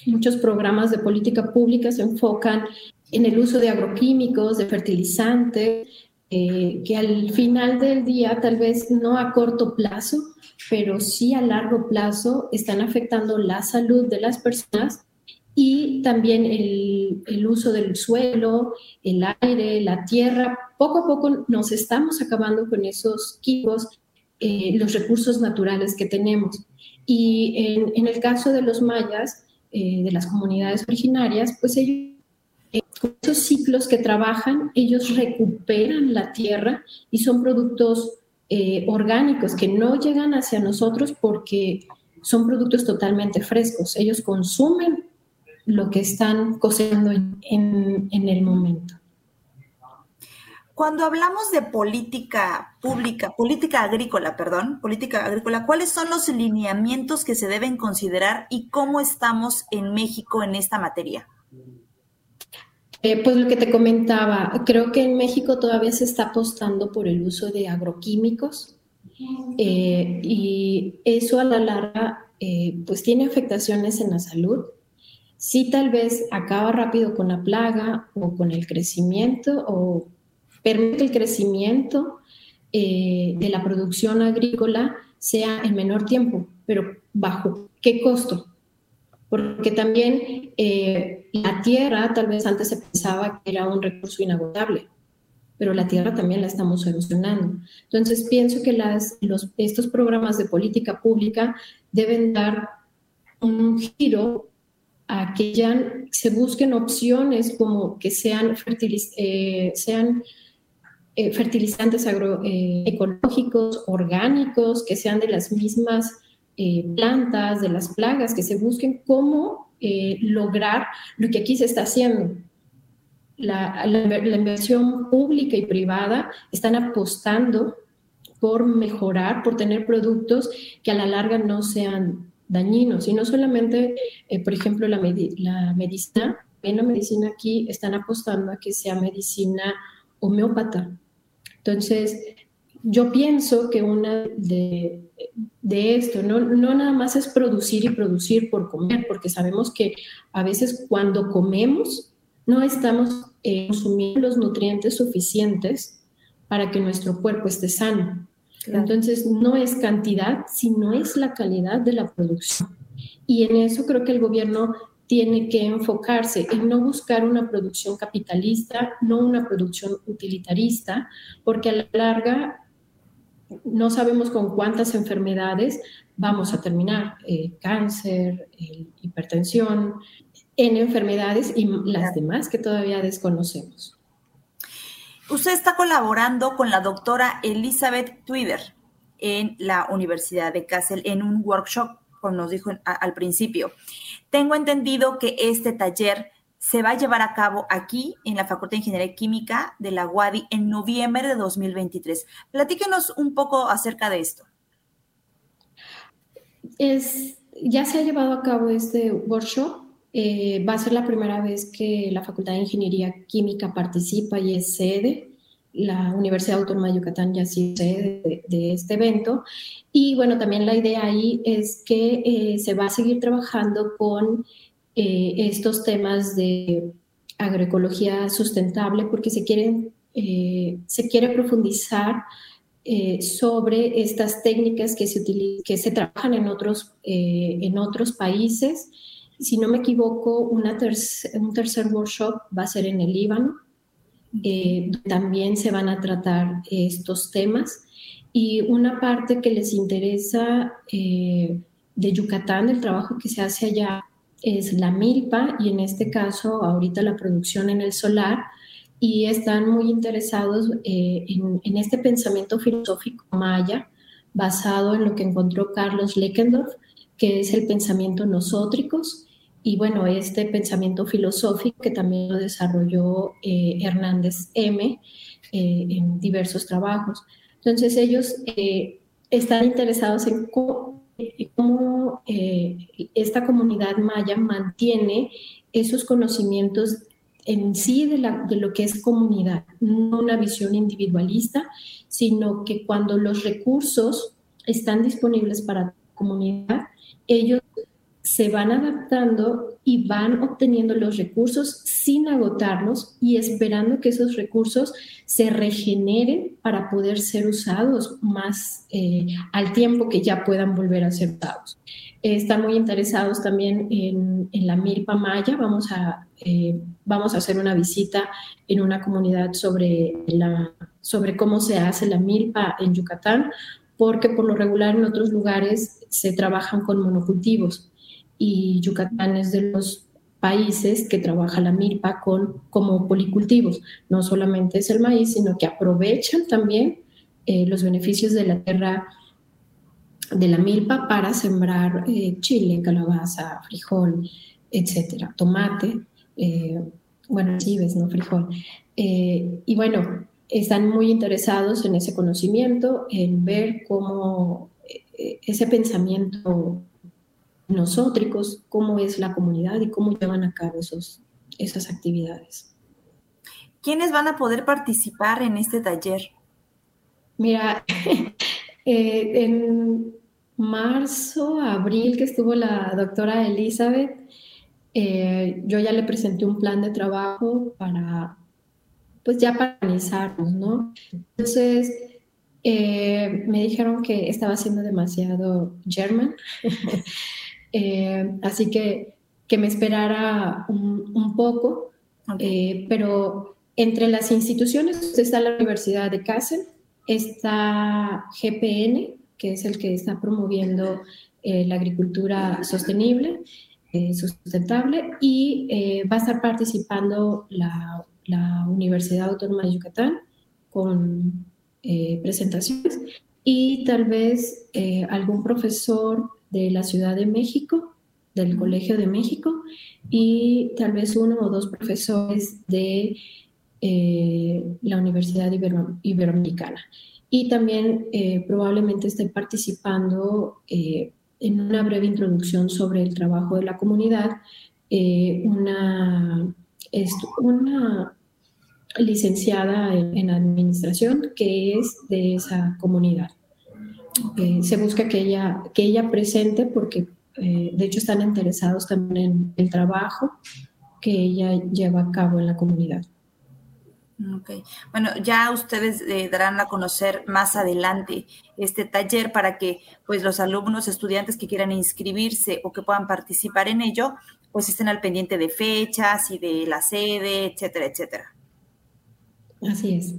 [0.06, 2.64] muchos programas de política pública se enfocan
[3.12, 5.88] en el uso de agroquímicos, de fertilizantes,
[6.30, 10.16] eh, que al final del día, tal vez no a corto plazo,
[10.70, 15.04] pero sí a largo plazo, están afectando la salud de las personas
[15.54, 20.58] y también el, el, uso del suelo, el aire, la tierra.
[20.78, 24.00] Poco a poco nos estamos acabando con esos químicos,
[24.38, 26.64] eh, los recursos naturales que tenemos.
[27.04, 32.16] Y en, en el caso de los mayas, eh, de las comunidades originarias, pues ellos,
[32.72, 38.16] eh, con esos ciclos que trabajan, ellos recuperan la tierra y son productos
[38.88, 41.86] orgánicos que no llegan hacia nosotros porque
[42.20, 43.96] son productos totalmente frescos.
[43.96, 45.04] Ellos consumen
[45.66, 48.94] lo que están cosechando en, el momento.
[50.74, 57.34] Cuando hablamos de política pública, política agrícola, perdón, política agrícola, ¿cuáles son los lineamientos que
[57.34, 61.28] se deben considerar y cómo estamos en México en esta materia?
[63.02, 67.08] Eh, pues lo que te comentaba, creo que en México todavía se está apostando por
[67.08, 68.76] el uso de agroquímicos
[69.58, 74.64] eh, y eso a la larga eh, pues tiene afectaciones en la salud.
[75.40, 80.06] Sí tal vez acaba rápido con la plaga o con el crecimiento o
[80.62, 82.18] permite el crecimiento
[82.72, 88.50] de la producción agrícola sea en menor tiempo, pero bajo qué costo
[89.30, 94.88] porque también eh, la tierra, tal vez antes se pensaba que era un recurso inagotable,
[95.56, 97.58] pero la tierra también la estamos erosionando.
[97.84, 101.54] Entonces, pienso que los, estos programas de política pública
[101.92, 102.70] deben dar
[103.40, 104.49] un giro
[105.12, 108.54] a que ya se busquen opciones como que sean,
[109.16, 110.22] eh, sean
[111.16, 116.12] eh, fertilizantes agroecológicos, orgánicos, que sean de las mismas
[116.56, 121.64] eh, plantas, de las plagas, que se busquen cómo eh, lograr lo que aquí se
[121.64, 122.36] está haciendo.
[123.36, 127.76] La, inversión pública y privada están apostando
[128.38, 130.50] por mejorar, por tener productos
[130.82, 133.08] que a la larga no sean dañinos.
[133.08, 133.94] Y no solamente,
[134.28, 139.00] eh, por ejemplo, la, la medicina, en la medicina aquí están apostando a que sea
[139.00, 139.74] medicina
[140.18, 140.90] homeópata.
[141.58, 142.18] Entonces,
[142.82, 145.00] yo pienso que una de,
[145.62, 149.94] de esto, no, no, nada más es producir y producir por comer, porque sabemos que
[150.32, 152.12] a veces cuando comemos
[152.46, 156.02] no estamos eh, consumiendo los nutrientes suficientes
[156.48, 158.26] para que nuestro cuerpo esté sano.
[158.66, 162.76] Entonces, no es cantidad, sino es la calidad de la producción.
[163.26, 164.74] Y en eso creo que el gobierno
[165.06, 171.08] tiene que enfocarse en no buscar una producción capitalista, no una producción utilitarista,
[171.42, 172.60] porque a la larga
[173.64, 175.80] no sabemos con cuántas enfermedades
[176.16, 178.48] vamos a terminar, eh, cáncer,
[179.00, 179.94] hipertensión,
[180.56, 183.99] en enfermedades y las demás que todavía desconocemos.
[185.30, 188.74] Usted está colaborando con la doctora Elizabeth Twitter
[189.18, 193.70] en la Universidad de Kassel en un workshop, como nos dijo al principio.
[194.30, 198.72] Tengo entendido que este taller se va a llevar a cabo aquí en la Facultad
[198.72, 202.26] de Ingeniería Química de la UADI en noviembre de 2023.
[202.50, 204.44] Platíquenos un poco acerca de esto.
[206.76, 209.89] Es, ya se ha llevado a cabo este workshop.
[210.12, 214.54] Eh, va a ser la primera vez que la Facultad de Ingeniería Química participa y
[214.54, 215.28] es sede.
[215.72, 219.44] La Universidad Autónoma de Yucatán ya sí sede de, de este evento.
[219.92, 224.44] Y bueno, también la idea ahí es que eh, se va a seguir trabajando con
[224.96, 226.92] eh, estos temas de
[227.38, 232.24] agroecología sustentable porque se, quieren, eh, se quiere profundizar
[232.84, 235.24] eh, sobre estas técnicas que se,
[235.64, 238.90] que se trabajan en otros, en otros países.
[239.40, 240.78] Si no me equivoco, una
[241.34, 243.56] un tercer workshop va a ser en el Líbano.
[245.08, 247.84] también se van a tratar estos temas.
[248.32, 254.04] Y una parte que les interesa de Yucatán, el trabajo que se hace allá
[254.42, 258.38] es la milpa y en este caso ahorita la producción en el solar
[258.98, 263.88] y están muy interesados eh, en, este pensamiento filosófico maya
[264.34, 266.74] basado en lo que encontró Carlos Leckendorf,
[267.16, 269.26] que es el pensamiento nosótricos.
[269.62, 275.00] Y bueno, este pensamiento filosófico que también lo desarrolló eh, Hernández M
[275.52, 277.22] eh, en diversos trabajos.
[277.56, 278.36] Entonces ellos
[279.30, 281.02] están interesados en cómo
[282.26, 285.30] eh, esta comunidad maya mantiene
[285.72, 287.04] esos conocimientos
[287.44, 288.18] en sí de,
[288.48, 291.68] de, lo que es comunidad, no una visión individualista,
[292.08, 294.34] sino que cuando los recursos
[294.66, 296.82] están disponibles para la comunidad,
[297.26, 297.60] ellos
[298.30, 304.92] se van adaptando y van obteniendo los recursos sin agotarlos y esperando que esos recursos
[305.24, 311.10] se regeneren para poder ser usados más eh, al tiempo que ya puedan volver a
[311.10, 311.76] ser usados.
[312.22, 315.56] están muy interesados también en, la milpa maya.
[315.56, 318.30] Vamos a, eh, vamos a hacer una visita
[318.68, 323.50] en una comunidad sobre, la, sobre cómo se hace la milpa en Yucatán,
[323.96, 327.89] porque por lo regular en otros lugares se trabajan con monocultivos
[328.42, 330.06] y Yucatán es de los
[330.40, 333.82] países que trabaja la milpa con, como policultivos.
[334.08, 337.00] No solamente es el maíz, sino que aprovechan también
[337.44, 339.06] eh, los beneficios de la tierra
[340.30, 344.26] de la milpa para sembrar eh, chile, calabaza, frijol,
[344.70, 346.00] etcétera, tomate,
[346.38, 346.80] eh,
[347.28, 348.48] bueno, chives, no frijol.
[348.96, 354.70] y bueno, están muy interesados en ese conocimiento, en ver cómo
[355.46, 356.82] ese pensamiento
[357.70, 361.22] nosotros, cómo es la comunidad y cómo llevan a cabo esos,
[361.58, 362.70] esas actividades.
[363.82, 366.30] ¿quiénes van a poder participar en este taller?
[367.38, 367.84] Mira,
[368.84, 370.14] eh, en
[370.56, 374.10] marzo, abril, que estuvo la doctora Elizabeth,
[374.92, 378.36] eh, yo ya le presenté un plan de trabajo para,
[379.24, 380.92] pues ya para organizarnos, ¿no?
[381.12, 381.92] Entonces,
[382.62, 386.34] eh, me dijeron que estaba haciendo demasiado German,
[388.42, 389.14] así que
[389.50, 391.90] que me esperara un, poco,
[392.88, 396.60] pero entre las instituciones está la Universidad de Kassel,
[397.08, 401.00] está GPN, que es el que está promoviendo
[401.42, 403.40] eh, la agricultura sostenible,
[403.92, 408.06] eh, sustentable, y eh, va a estar participando la,
[408.68, 410.20] Universidad Autónoma de Yucatán
[410.70, 411.46] con
[412.22, 413.00] presentaciones
[413.42, 414.70] y tal vez
[415.08, 417.94] algún profesor de la Ciudad de México,
[418.34, 419.62] del Colegio de México,
[420.08, 423.16] y tal vez uno o dos profesores de
[424.82, 425.50] la Universidad
[426.02, 426.80] Iberoamericana
[427.30, 433.62] y también eh, probablemente esté participando eh, en una breve introducción sobre el trabajo de
[433.62, 434.30] la comunidad,
[434.90, 436.52] eh, una,
[437.38, 438.16] una
[438.98, 443.30] licenciada en, administración que es de esa comunidad.
[444.62, 449.70] Se busca que ella, que ella presente porque de hecho están interesados también en el
[449.70, 450.32] trabajo
[451.00, 453.02] que ella lleva a cabo en la comunidad.
[454.36, 454.50] Ok.
[454.90, 458.26] Bueno, ya ustedes eh, darán a conocer más adelante
[458.58, 463.68] este taller para que pues los alumnos, estudiantes que quieran inscribirse o que puedan participar
[463.68, 464.14] en ello,
[464.52, 468.34] pues estén al pendiente de fechas y de la sede, etcétera, etcétera.
[469.62, 470.14] Así es.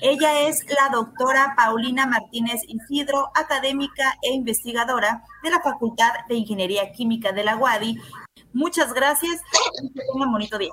[0.00, 6.92] Ella es la doctora Paulina Martínez Isidro, académica e investigadora de la Facultad de Ingeniería
[6.92, 7.98] Química de la UADI.
[8.52, 9.40] Muchas gracias
[9.82, 10.72] y que tengan bonito día.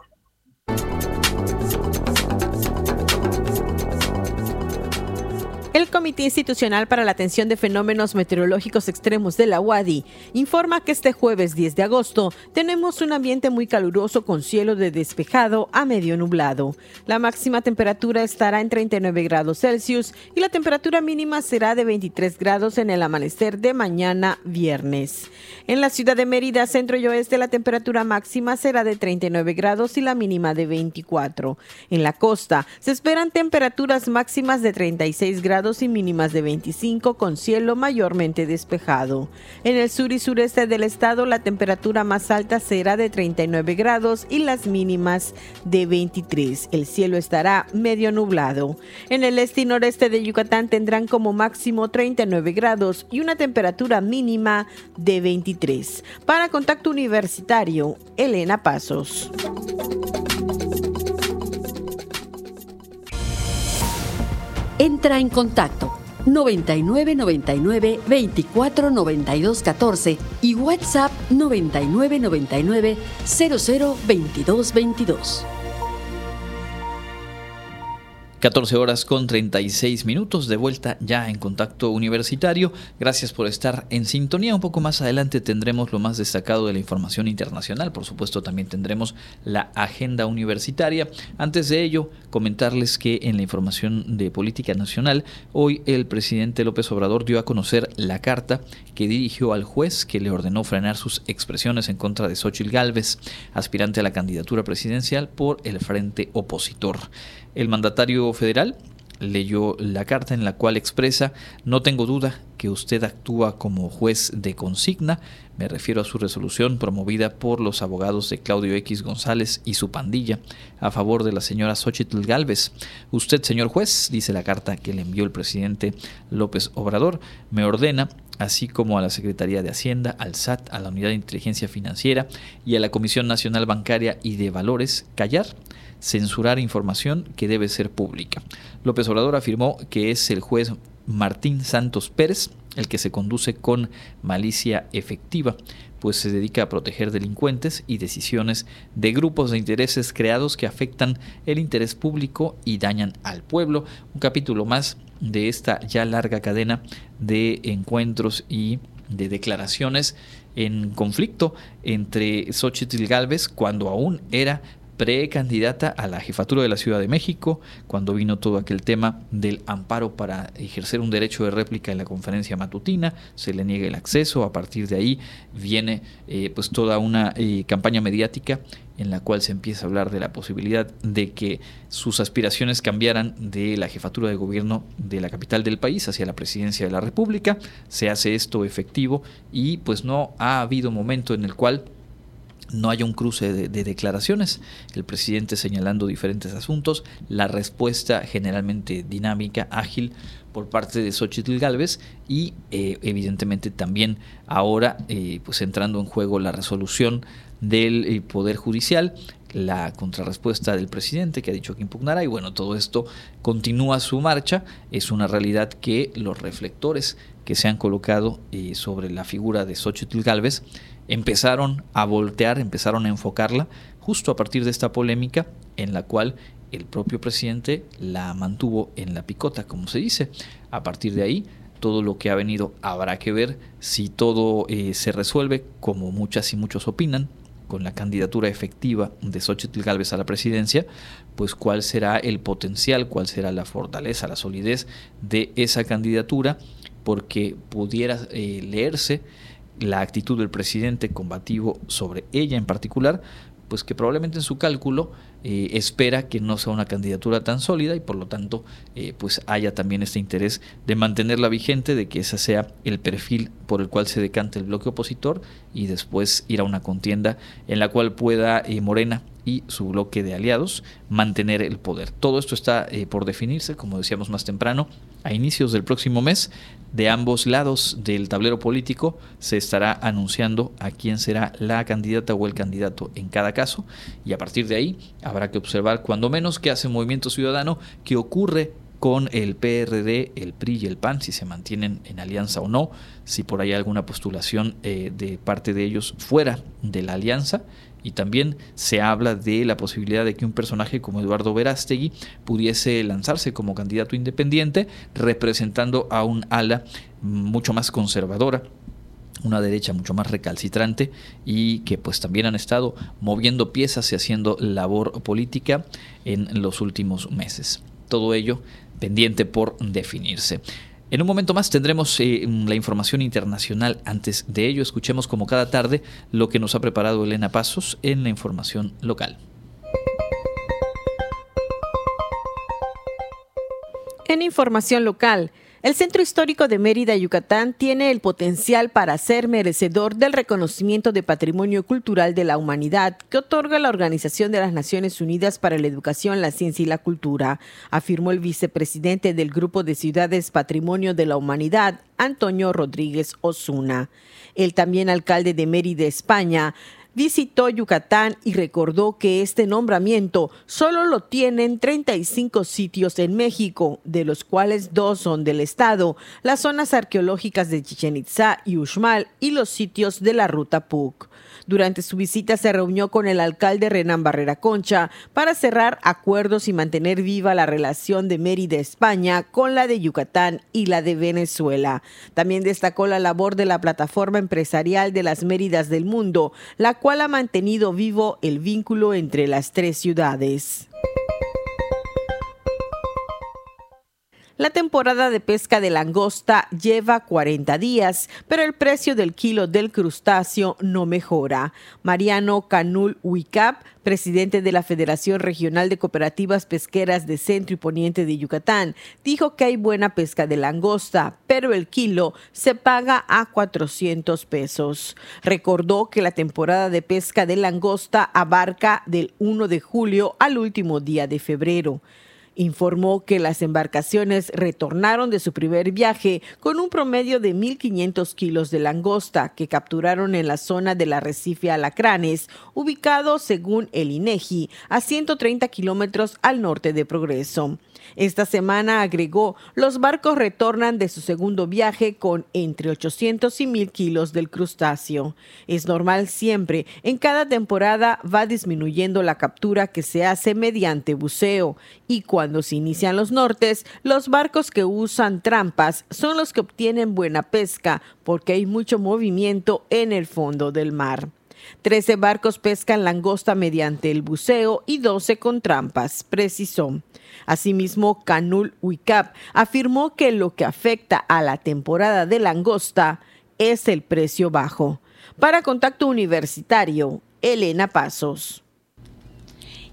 [5.78, 10.92] El Comité Institucional para la Atención de Fenómenos Meteorológicos Extremos de la UADI informa que
[10.92, 15.86] este jueves 10 de agosto tenemos un ambiente muy caluroso con cielo de despejado a
[15.86, 16.76] medio nublado.
[17.06, 22.40] La máxima temperatura estará en 39 grados Celsius y la temperatura mínima será de 23
[22.40, 25.30] grados en el amanecer de mañana viernes.
[25.68, 29.96] En la ciudad de Mérida, centro y oeste, la temperatura máxima será de 39 grados
[30.00, 31.56] y la mínima de 24.
[31.92, 37.76] En la costa se esperan temperaturas máximas de 36 y mínimas de 25 con cielo
[37.76, 39.28] mayormente despejado.
[39.66, 44.26] En el sur y sureste del estado la temperatura más alta será de 39 grados
[44.30, 46.70] y las mínimas de 23.
[46.72, 48.78] El cielo estará medio nublado.
[49.10, 54.00] En el este y noreste de Yucatán tendrán como máximo 39 grados y una temperatura
[54.00, 56.04] mínima de 23.
[56.26, 59.30] Para Contacto Universitario, Elena Pasos.
[64.80, 75.46] Entra en contacto 99 99 24 92 14 y WhatsApp 99 99 00 22 22.
[78.40, 82.72] 14 horas con 36 minutos, de vuelta ya en contacto universitario.
[83.00, 84.54] Gracias por estar en sintonía.
[84.54, 87.92] Un poco más adelante tendremos lo más destacado de la información internacional.
[87.92, 91.10] Por supuesto, también tendremos la agenda universitaria.
[91.40, 96.92] Antes de ello, comentarles que en la información de política nacional, hoy el presidente López
[96.92, 98.62] Obrador dio a conocer la carta
[98.94, 103.18] que dirigió al juez que le ordenó frenar sus expresiones en contra de Xochitl Gálvez,
[103.56, 107.00] aspirante a la candidatura presidencial por el frente opositor.
[107.58, 108.76] El mandatario federal
[109.20, 111.34] leyó la carta en la cual expresa,
[111.66, 115.20] no tengo duda que usted actúa como juez de consigna,
[115.58, 119.90] me refiero a su resolución promovida por los abogados de Claudio X González y su
[119.90, 120.38] pandilla
[120.80, 122.74] a favor de la señora Xochitl Galvez.
[123.10, 125.96] Usted, señor juez, dice la carta que le envió el presidente
[126.30, 130.90] López Obrador, me ordena así como a la Secretaría de Hacienda, al SAT, a la
[130.90, 132.28] Unidad de Inteligencia Financiera
[132.68, 135.48] y a la Comisión Nacional Bancaria y de Valores, callar
[136.02, 138.42] censurar información que debe ser pública.
[138.84, 140.74] López Obrador afirmó que es el juez
[141.06, 143.90] Martín Santos Pérez el que se conduce con
[144.22, 145.58] malicia efectiva,
[146.00, 151.18] pues se dedica a proteger delincuentes y decisiones de grupos de intereses creados que afectan
[151.46, 153.84] el interés público y dañan al pueblo.
[154.14, 156.84] Un capítulo más de esta ya larga cadena
[157.20, 158.80] de encuentros y
[159.10, 160.16] de declaraciones
[160.56, 164.62] en conflicto entre Xochitl Galvez cuando aún era
[164.98, 169.62] precandidata a la jefatura de la Ciudad de México, cuando vino todo aquel tema del
[169.68, 173.96] amparo para ejercer un derecho de réplica en la conferencia matutina, se le niega el
[173.96, 175.20] acceso, a partir de ahí
[175.54, 178.60] viene eh, pues toda una eh, campaña mediática
[178.98, 181.60] en la cual se empieza a hablar de la posibilidad de que
[181.90, 186.36] sus aspiraciones cambiaran de la jefatura de gobierno de la capital del país hacia la
[186.36, 187.58] presidencia de la República.
[187.88, 191.86] Se hace esto efectivo y pues no ha habido momento en el cual
[192.72, 194.62] no haya un cruce de, declaraciones,
[194.94, 200.14] el presidente señalando diferentes asuntos, la respuesta generalmente dinámica, ágil
[200.52, 206.40] por parte de Xochitl Galvez y eh, evidentemente también ahora eh, pues entrando en juego
[206.40, 207.26] la resolución
[207.62, 209.14] del eh, Poder Judicial,
[209.54, 213.06] la contrarrespuesta del presidente que ha dicho que impugnará y bueno, todo esto
[213.42, 218.42] continúa su marcha, es una realidad que los reflectores que se han colocado
[218.74, 220.64] sobre la figura de Xochitl Galvez
[221.08, 223.68] empezaron a voltear, empezaron a enfocarla
[224.00, 226.36] justo a partir de esta polémica en la cual
[226.72, 230.30] el propio presidente la mantuvo en la picota, como se dice.
[230.72, 231.46] A partir de ahí,
[231.80, 236.52] todo lo que ha venido habrá que ver si todo eh, se resuelve, como muchas
[236.54, 237.30] y muchos opinan,
[237.68, 240.86] con la candidatura efectiva de Xochitl Gálvez a la presidencia,
[241.36, 244.88] pues cuál será el potencial, cuál será la fortaleza, la solidez
[245.22, 246.58] de esa candidatura,
[247.04, 249.22] porque pudiera eh, leerse
[249.80, 253.22] la actitud del presidente combativo sobre ella en particular,
[253.68, 255.12] pues que probablemente en su cálculo
[255.44, 258.64] eh, espera que no sea una candidatura tan sólida y por lo tanto
[258.96, 263.52] eh, pues haya también este interés de mantenerla vigente, de que ese sea el perfil
[263.66, 265.42] por el cual se decante el bloque opositor
[265.74, 270.24] y después ir a una contienda en la cual pueda eh, Morena y su bloque
[270.24, 272.12] de aliados mantener el poder.
[272.12, 274.90] Todo esto está por definirse, como decíamos más temprano,
[275.24, 276.52] a inicios del próximo mes
[276.92, 282.48] de ambos lados del tablero político se estará anunciando a quién será la candidata o
[282.48, 283.86] el candidato en cada caso
[284.26, 288.16] y a partir de ahí habrá que observar cuando menos qué hace Movimiento Ciudadano, qué
[288.16, 292.68] ocurre con el PRD, el PRI y el PAN, si se mantienen en alianza o
[292.68, 292.90] no,
[293.26, 297.62] si por ahí hay alguna postulación eh, de parte de ellos fuera de la alianza
[298.08, 302.14] y también se habla de la posibilidad de que un personaje como Eduardo Verástegui
[302.46, 306.86] pudiese lanzarse como candidato independiente representando a un ala
[307.22, 308.64] mucho más conservadora
[309.44, 311.12] una derecha mucho más recalcitrante
[311.46, 315.86] y que pues también han estado moviendo piezas y haciendo labor política
[316.24, 317.84] en los últimos meses.
[318.08, 318.62] Todo ello
[319.00, 320.62] pendiente por definirse.
[321.10, 324.02] En un momento más tendremos eh, la información internacional.
[324.04, 328.24] Antes de ello, escuchemos como cada tarde lo que nos ha preparado Elena Pasos en
[328.24, 329.38] la información local.
[334.28, 335.52] En información local,
[335.84, 341.22] el Centro Histórico de Mérida, Yucatán, tiene el potencial para ser merecedor del reconocimiento de
[341.22, 345.88] Patrimonio Cultural de la Humanidad que otorga la Organización de las Naciones Unidas para la
[345.88, 347.60] Educación, la Ciencia y la Cultura,
[347.92, 354.10] afirmó el vicepresidente del Grupo de Ciudades Patrimonio de la Humanidad, Antonio Rodríguez Osuna.
[354.56, 356.74] El también alcalde de Mérida, España,
[357.18, 364.24] visitó Yucatán y recordó que este nombramiento solo lo tienen 35 sitios en México, de
[364.24, 369.50] los cuales dos son del estado, las zonas arqueológicas de Chichen Itza y Uxmal y
[369.50, 371.28] los sitios de la ruta PUC.
[371.66, 376.74] Durante su visita se reunió con el alcalde Renan Barrera Concha para cerrar acuerdos y
[376.74, 382.04] mantener viva la relación de Mérida, España, con la de Yucatán y la de Venezuela.
[382.34, 387.22] También destacó la labor de la plataforma empresarial de las Méridas del mundo, la cual
[387.22, 390.87] ha mantenido vivo el vínculo entre las tres ciudades.
[394.58, 399.92] La temporada de pesca de langosta lleva 40 días, pero el precio del kilo del
[399.92, 401.74] crustáceo no mejora.
[402.02, 408.26] Mariano Canul Huicap, presidente de la Federación Regional de Cooperativas Pesqueras de Centro y Poniente
[408.26, 413.52] de Yucatán, dijo que hay buena pesca de langosta, pero el kilo se paga a
[413.52, 415.16] 400 pesos.
[415.44, 421.00] Recordó que la temporada de pesca de langosta abarca del 1 de julio al último
[421.00, 422.02] día de febrero
[422.58, 428.72] informó que las embarcaciones retornaron de su primer viaje con un promedio de 1.500 kilos
[428.72, 435.00] de langosta que capturaron en la zona del arrecife Alacranes, ubicado según el INEGI a
[435.00, 437.78] 130 kilómetros al norte de Progreso.
[438.18, 443.92] Esta semana agregó, los barcos retornan de su segundo viaje con entre 800 y 1000
[443.92, 445.36] kilos del crustáceo.
[445.68, 451.78] Es normal siempre, en cada temporada va disminuyendo la captura que se hace mediante buceo
[452.08, 457.14] y cuando se inician los nortes, los barcos que usan trampas son los que obtienen
[457.14, 461.30] buena pesca porque hay mucho movimiento en el fondo del mar.
[461.82, 467.02] Trece barcos pescan langosta mediante el buceo y 12 con trampas, precisó.
[467.46, 473.22] Asimismo, Canul Huicap afirmó que lo que afecta a la temporada de langosta
[473.58, 475.02] es el precio bajo.
[475.40, 478.64] Para Contacto Universitario, Elena Pasos.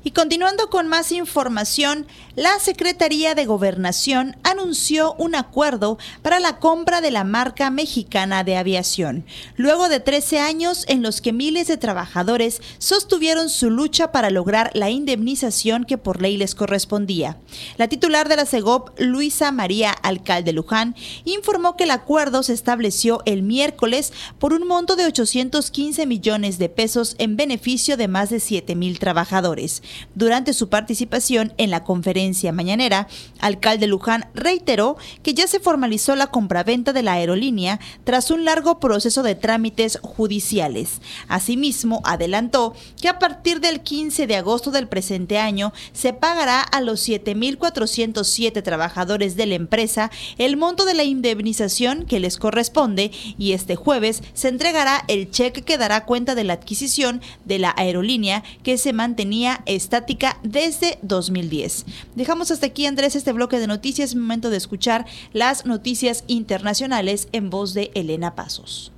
[0.06, 7.00] Y continuando con más información, la Secretaría de Gobernación anunció un acuerdo para la compra
[7.00, 9.24] de la marca mexicana de aviación,
[9.56, 14.70] luego de 13 años en los que miles de trabajadores sostuvieron su lucha para lograr
[14.74, 17.38] la indemnización que por ley les correspondía.
[17.78, 23.22] La titular de la CEGOP, Luisa María Alcalde Luján, informó que el acuerdo se estableció
[23.24, 28.40] el miércoles por un monto de 815 millones de pesos en beneficio de más de
[28.40, 29.82] 7 mil trabajadores.
[30.14, 33.08] Durante su participación en la conferencia mañanera,
[33.40, 38.80] alcalde Luján reiteró que ya se formalizó la compraventa de la aerolínea tras un largo
[38.80, 41.00] proceso de trámites judiciales.
[41.28, 46.80] Asimismo, adelantó que a partir del 15 de agosto del presente año se pagará a
[46.80, 53.52] los 7.407 trabajadores de la empresa el monto de la indemnización que les corresponde y
[53.52, 58.42] este jueves se entregará el cheque que dará cuenta de la adquisición de la aerolínea
[58.62, 61.84] que se mantenía estática desde 2010.
[62.14, 64.14] Dejamos hasta aquí, Andrés, este bloque de noticias.
[64.14, 68.90] Momento de escuchar las noticias internacionales en voz de Elena Pasos.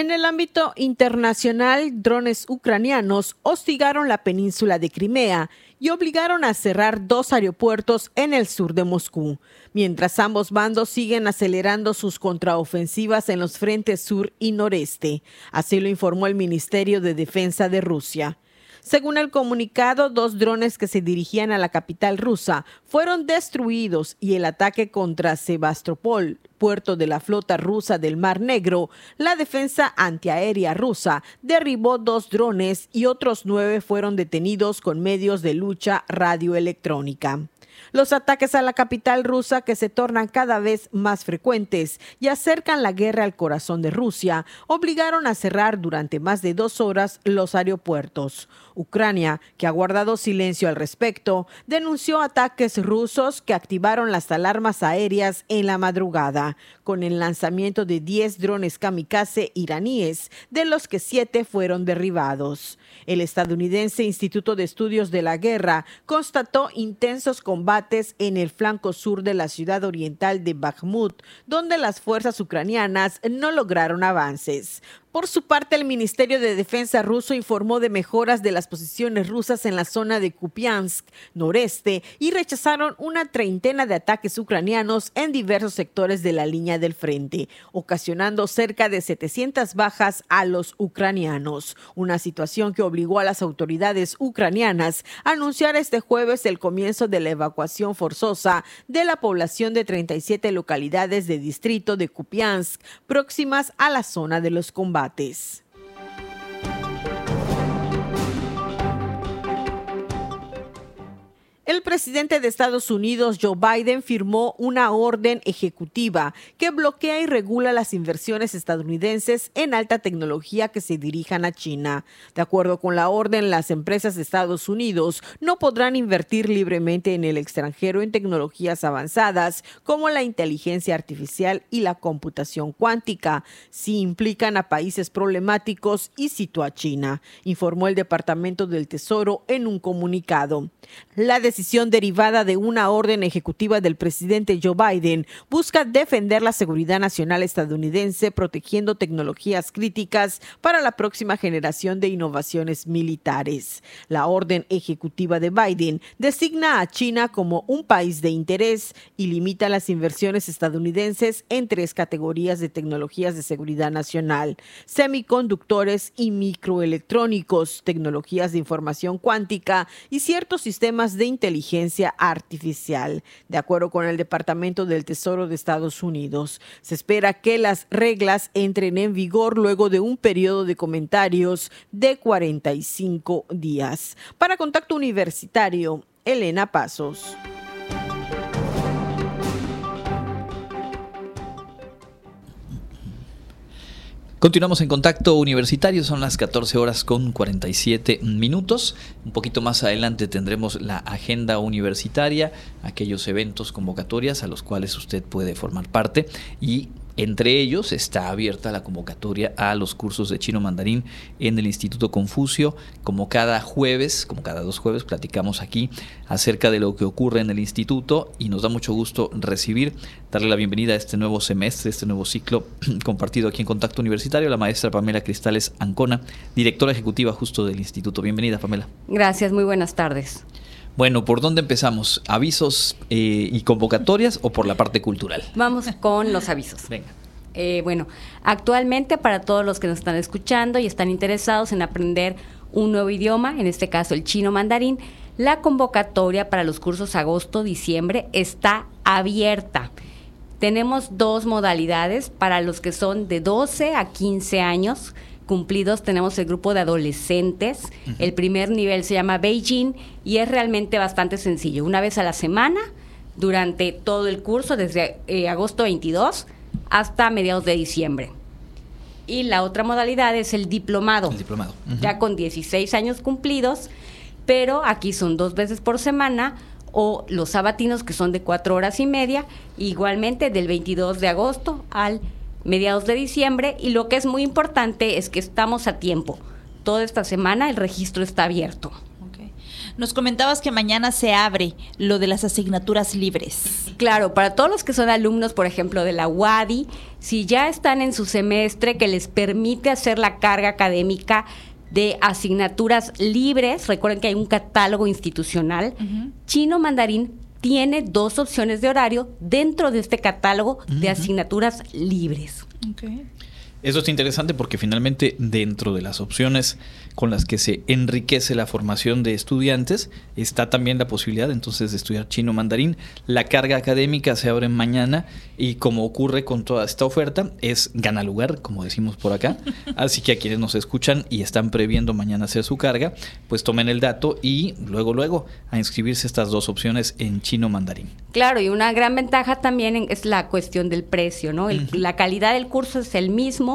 [0.00, 5.50] En el ámbito internacional, drones ucranianos hostigaron la península de Crimea
[5.80, 9.38] y obligaron a cerrar dos aeropuertos en el sur de Moscú,
[9.72, 15.22] mientras ambos bandos siguen acelerando sus contraofensivas en los frentes sur y noreste.
[15.50, 18.38] Así lo informó el Ministerio de Defensa de Rusia.
[18.80, 24.34] Según el comunicado, dos drones que se dirigían a la capital rusa fueron destruidos y
[24.34, 30.74] el ataque contra Sebastopol, puerto de la flota rusa del Mar Negro, la defensa antiaérea
[30.74, 37.40] rusa derribó dos drones y otros nueve fueron detenidos con medios de lucha radioelectrónica.
[37.92, 42.82] Los ataques a la capital rusa que se tornan cada vez más frecuentes y acercan
[42.82, 47.54] la guerra al corazón de Rusia obligaron a cerrar durante más de dos horas los
[47.54, 48.48] aeropuertos.
[48.74, 55.44] Ucrania, que ha guardado silencio al respecto, denunció ataques rusos que activaron las alarmas aéreas
[55.48, 61.44] en la madrugada, con el lanzamiento de 10 drones kamikaze iraníes, de los que 7
[61.44, 62.78] fueron derribados.
[63.06, 67.69] El estadounidense Instituto de Estudios de la Guerra constató intensos combates
[68.18, 73.52] en el flanco sur de la ciudad oriental de Bakhmut, donde las fuerzas ucranianas no
[73.52, 74.82] lograron avances.
[75.12, 79.66] Por su parte, el Ministerio de Defensa ruso informó de mejoras de las posiciones rusas
[79.66, 81.04] en la zona de Kupiansk,
[81.34, 86.94] noreste, y rechazaron una treintena de ataques ucranianos en diversos sectores de la línea del
[86.94, 93.42] frente, ocasionando cerca de 700 bajas a los ucranianos, una situación que obligó a las
[93.42, 99.74] autoridades ucranianas a anunciar este jueves el comienzo de la evacuación forzosa de la población
[99.74, 104.99] de 37 localidades de distrito de Kupiansk, próximas a la zona de los combates.
[105.00, 105.69] बातें
[111.70, 117.72] El presidente de Estados Unidos, Joe Biden, firmó una orden ejecutiva que bloquea y regula
[117.72, 122.04] las inversiones estadounidenses en alta tecnología que se dirijan a China.
[122.34, 127.22] De acuerdo con la orden, las empresas de Estados Unidos no podrán invertir libremente en
[127.22, 134.56] el extranjero en tecnologías avanzadas como la inteligencia artificial y la computación cuántica, si implican
[134.56, 140.68] a países problemáticos y citó a China, informó el Departamento del Tesoro en un comunicado.
[141.14, 141.59] La decisión
[141.90, 148.30] derivada de una orden ejecutiva del presidente Joe Biden busca defender la seguridad nacional estadounidense
[148.30, 153.82] protegiendo tecnologías críticas para la próxima generación de innovaciones militares.
[154.08, 159.68] La orden ejecutiva de Biden designa a China como un país de interés y limita
[159.68, 164.56] las inversiones estadounidenses en tres categorías de tecnologías de seguridad nacional,
[164.86, 173.24] semiconductores y microelectrónicos, tecnologías de información cuántica y ciertos sistemas de inteligencia inteligencia artificial.
[173.48, 178.50] De acuerdo con el Departamento del Tesoro de Estados Unidos, se espera que las reglas
[178.54, 184.16] entren en vigor luego de un periodo de comentarios de 45 días.
[184.38, 187.36] Para Contacto Universitario, Elena Pasos.
[194.40, 198.96] Continuamos en contacto universitario, son las 14 horas con 47 minutos.
[199.26, 202.50] Un poquito más adelante tendremos la agenda universitaria,
[202.82, 206.26] aquellos eventos, convocatorias a los cuales usted puede formar parte
[206.58, 206.88] y
[207.22, 211.04] entre ellos está abierta la convocatoria a los cursos de chino mandarín
[211.38, 212.74] en el Instituto Confucio.
[213.04, 215.90] Como cada jueves, como cada dos jueves, platicamos aquí
[216.28, 219.92] acerca de lo que ocurre en el instituto y nos da mucho gusto recibir,
[220.32, 222.64] darle la bienvenida a este nuevo semestre, este nuevo ciclo
[223.04, 226.22] compartido aquí en Contacto Universitario, la maestra Pamela Cristales Ancona,
[226.56, 228.22] directora ejecutiva justo del instituto.
[228.22, 228.88] Bienvenida, Pamela.
[229.08, 230.46] Gracias, muy buenas tardes.
[230.96, 232.22] Bueno, ¿por dónde empezamos?
[232.28, 235.42] ¿Avisos eh, y convocatorias o por la parte cultural?
[235.54, 236.88] Vamos con los avisos.
[236.88, 237.08] Venga.
[237.54, 238.06] Eh, bueno,
[238.44, 242.36] actualmente para todos los que nos están escuchando y están interesados en aprender
[242.72, 244.98] un nuevo idioma, en este caso el chino mandarín,
[245.36, 249.90] la convocatoria para los cursos agosto-diciembre está abierta.
[250.58, 255.14] Tenemos dos modalidades para los que son de 12 a 15 años
[255.50, 257.88] cumplidos tenemos el grupo de adolescentes.
[258.20, 259.94] El primer nivel se llama Beijing
[260.24, 261.84] y es realmente bastante sencillo.
[261.84, 262.78] Una vez a la semana,
[263.34, 266.46] durante todo el curso, desde eh, agosto 22
[266.88, 268.30] hasta mediados de diciembre.
[269.26, 271.32] Y la otra modalidad es el diplomado.
[271.32, 271.74] El diplomado.
[272.00, 273.90] Ya con 16 años cumplidos,
[274.46, 276.54] pero aquí son dos veces por semana
[276.92, 279.46] o los sabatinos que son de cuatro horas y media,
[279.76, 282.20] igualmente del 22 de agosto al
[282.64, 286.38] mediados de diciembre y lo que es muy importante es que estamos a tiempo.
[286.82, 288.92] Toda esta semana el registro está abierto.
[289.96, 293.92] Nos comentabas que mañana se abre lo de las asignaturas libres.
[293.98, 296.86] Claro, para todos los que son alumnos, por ejemplo, de la UADI,
[297.18, 301.44] si ya están en su semestre que les permite hacer la carga académica
[301.90, 305.92] de asignaturas libres, recuerden que hay un catálogo institucional,
[306.46, 312.66] chino mandarín tiene dos opciones de horario dentro de este catálogo de asignaturas libres.
[313.82, 316.76] Eso es interesante porque finalmente dentro de las opciones
[317.14, 321.96] con las que se enriquece la formación de estudiantes está también la posibilidad entonces de
[321.96, 322.96] estudiar chino mandarín.
[323.26, 325.26] La carga académica se abre mañana
[325.56, 329.56] y como ocurre con toda esta oferta es gana lugar, como decimos por acá.
[329.96, 333.14] Así que a quienes nos escuchan y están previendo mañana hacer su carga,
[333.48, 338.10] pues tomen el dato y luego luego a inscribirse estas dos opciones en chino mandarín.
[338.32, 341.68] Claro, y una gran ventaja también es la cuestión del precio, ¿no?
[341.92, 343.69] La calidad del curso es el mismo,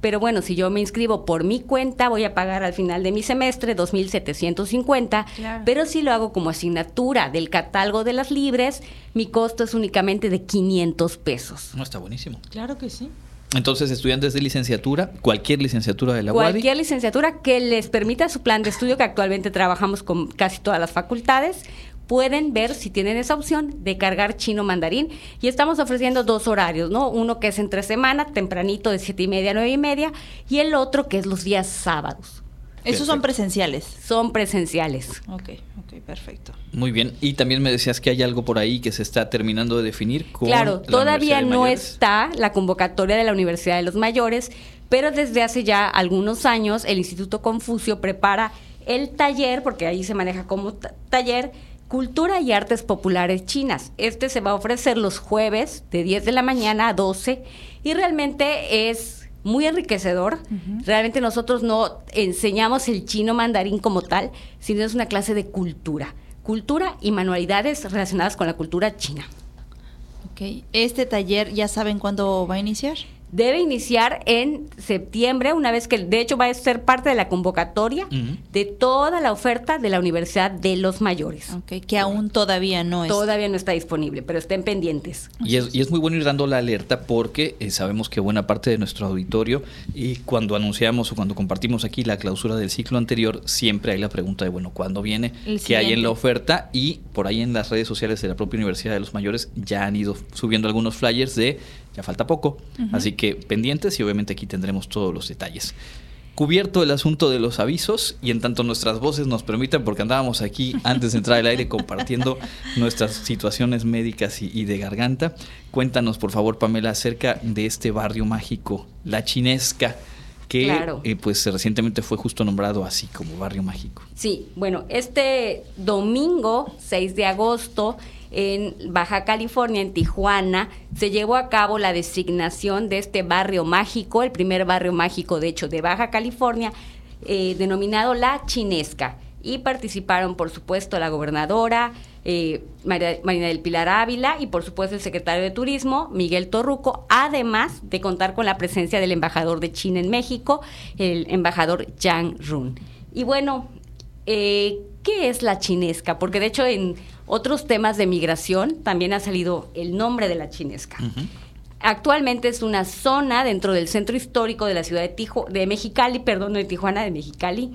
[0.00, 3.12] pero bueno, si yo me inscribo por mi cuenta, voy a pagar al final de
[3.12, 8.82] mi semestre 2.750, pero si lo hago como asignatura del catálogo de las libres,
[9.14, 11.70] mi costo es únicamente de 500 pesos.
[11.74, 12.40] No, está buenísimo.
[12.50, 13.08] Claro que sí.
[13.54, 16.52] Entonces, estudiantes de licenciatura, cualquier licenciatura de la UADI.
[16.52, 20.80] Cualquier licenciatura que les permita su plan de estudio, que actualmente trabajamos con casi todas
[20.80, 21.64] las facultades,
[22.12, 25.08] pueden ver si tienen esa opción de cargar chino mandarín.
[25.40, 27.08] Y estamos ofreciendo dos horarios, ¿no?
[27.08, 30.12] Uno que es entre semana, tempranito de siete y media a nueve y media,
[30.46, 32.42] y el otro que es los días sábados.
[32.84, 33.86] ¿Esos son presenciales?
[34.04, 35.22] Son presenciales.
[35.26, 36.52] Ok, ok, perfecto.
[36.74, 37.14] Muy bien.
[37.22, 40.30] Y también me decías que hay algo por ahí que se está terminando de definir.
[40.32, 44.52] Con claro, todavía no está la convocatoria de la Universidad de los Mayores,
[44.90, 48.52] pero desde hace ya algunos años el Instituto Confucio prepara
[48.84, 50.74] el taller, porque ahí se maneja como
[51.08, 51.52] taller,
[51.92, 53.92] Cultura y Artes Populares Chinas.
[53.98, 57.44] Este se va a ofrecer los jueves de 10 de la mañana a 12
[57.84, 60.38] y realmente es muy enriquecedor.
[60.86, 66.14] Realmente nosotros no enseñamos el chino mandarín como tal, sino es una clase de cultura.
[66.42, 69.28] Cultura y manualidades relacionadas con la cultura china.
[70.32, 72.96] Ok, ¿este taller ya saben cuándo va a iniciar?
[73.32, 77.28] Debe iniciar en septiembre, una vez que de hecho va a ser parte de la
[77.28, 78.06] convocatoria
[78.52, 81.50] de toda la oferta de la Universidad de los Mayores.
[81.86, 83.08] que aún todavía no es.
[83.08, 85.30] Todavía no está disponible, pero estén pendientes.
[85.40, 88.46] Y es, y es muy bueno ir dando la alerta porque eh, sabemos que buena
[88.46, 89.62] parte de nuestro auditorio,
[89.94, 94.10] y cuando anunciamos o cuando compartimos aquí la clausura del ciclo anterior, siempre hay la
[94.10, 95.32] pregunta de, bueno, ¿cuándo viene?
[95.66, 96.68] ¿Qué hay en la oferta?
[96.72, 99.86] Y por ahí en las redes sociales de la propia Universidad de los Mayores ya
[99.86, 101.58] han ido subiendo algunos flyers de
[101.94, 102.58] ya falta poco,
[102.92, 105.74] así que pendientes y obviamente aquí tendremos todos los detalles.
[106.34, 110.40] Cubierto el asunto de los avisos y en tanto nuestras voces nos permitan, porque andábamos
[110.40, 112.38] aquí antes de entrar al aire compartiendo
[112.76, 115.34] nuestras situaciones médicas y, de garganta,
[115.70, 119.96] cuéntanos por favor Pamela acerca de este barrio mágico, La Chinesca
[120.48, 120.70] que
[121.04, 124.02] eh, pues recientemente fue justo nombrado así como barrio mágico.
[124.14, 127.96] Sí, bueno, este domingo 6 de agosto
[128.32, 134.22] en Baja California, en Tijuana, se llevó a cabo la designación de este barrio mágico,
[134.22, 136.72] el primer barrio mágico, de hecho, de Baja California,
[137.26, 139.18] eh, denominado La Chinesca.
[139.42, 141.92] Y participaron, por supuesto, la gobernadora,
[142.24, 147.80] eh, Marina del Pilar Ávila y por supuesto el secretario de Turismo, Miguel Torruco, además
[147.82, 150.60] de contar con la presencia del embajador de China en México,
[150.98, 152.80] el embajador Yang Run.
[153.12, 153.68] Y bueno,
[154.26, 156.20] eh, ¿qué es la chinesca?
[156.20, 156.94] Porque de hecho en
[157.32, 160.98] otros temas de migración también ha salido el nombre de la chinesca.
[161.80, 166.18] Actualmente es una zona dentro del centro histórico de la ciudad de, Tijo, de Mexicali,
[166.18, 167.72] perdón, de Tijuana, de Mexicali,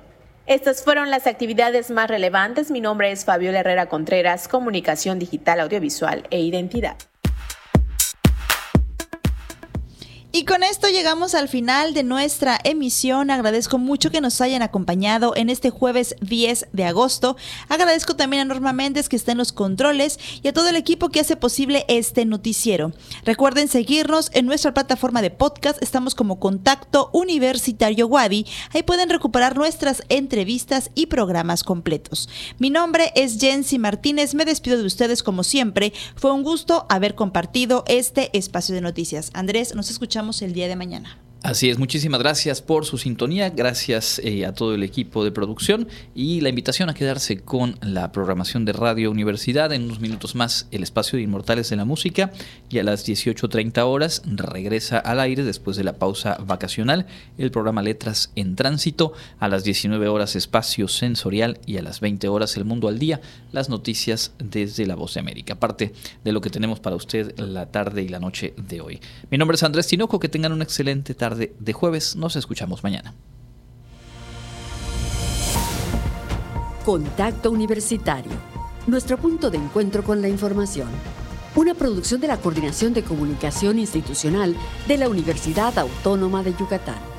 [0.50, 2.72] Estas fueron las actividades más relevantes.
[2.72, 6.96] Mi nombre es Fabiola Herrera Contreras, Comunicación Digital, Audiovisual e Identidad.
[10.32, 13.32] Y con esto llegamos al final de nuestra emisión.
[13.32, 17.36] Agradezco mucho que nos hayan acompañado en este jueves 10 de agosto.
[17.68, 21.08] Agradezco también a Norma Méndez que está en los controles y a todo el equipo
[21.08, 22.92] que hace posible este noticiero.
[23.24, 25.82] Recuerden seguirnos en nuestra plataforma de podcast.
[25.82, 28.46] Estamos como Contacto Universitario Wadi.
[28.72, 32.28] Ahí pueden recuperar nuestras entrevistas y programas completos.
[32.60, 34.36] Mi nombre es Jensi Martínez.
[34.36, 35.92] Me despido de ustedes como siempre.
[36.14, 39.30] Fue un gusto haber compartido este espacio de noticias.
[39.34, 41.16] Andrés, nos escuchamos el día de mañana.
[41.42, 45.88] Así es, muchísimas gracias por su sintonía, gracias eh, a todo el equipo de producción
[46.14, 49.72] y la invitación a quedarse con la programación de Radio Universidad.
[49.72, 52.30] En unos minutos más, el espacio de Inmortales de la Música
[52.68, 57.06] y a las 18.30 horas regresa al aire después de la pausa vacacional
[57.38, 59.14] el programa Letras en Tránsito.
[59.38, 63.22] A las 19 horas, Espacio Sensorial y a las 20 horas, El Mundo al Día,
[63.50, 65.58] las noticias desde la Voz de América.
[65.58, 69.00] Parte de lo que tenemos para usted la tarde y la noche de hoy.
[69.30, 72.16] Mi nombre es Andrés Tinoco, que tengan una excelente de jueves.
[72.16, 73.14] Nos escuchamos mañana.
[76.84, 78.32] Contacto Universitario.
[78.86, 80.88] Nuestro punto de encuentro con la información.
[81.54, 84.56] Una producción de la Coordinación de Comunicación Institucional
[84.88, 87.09] de la Universidad Autónoma de Yucatán.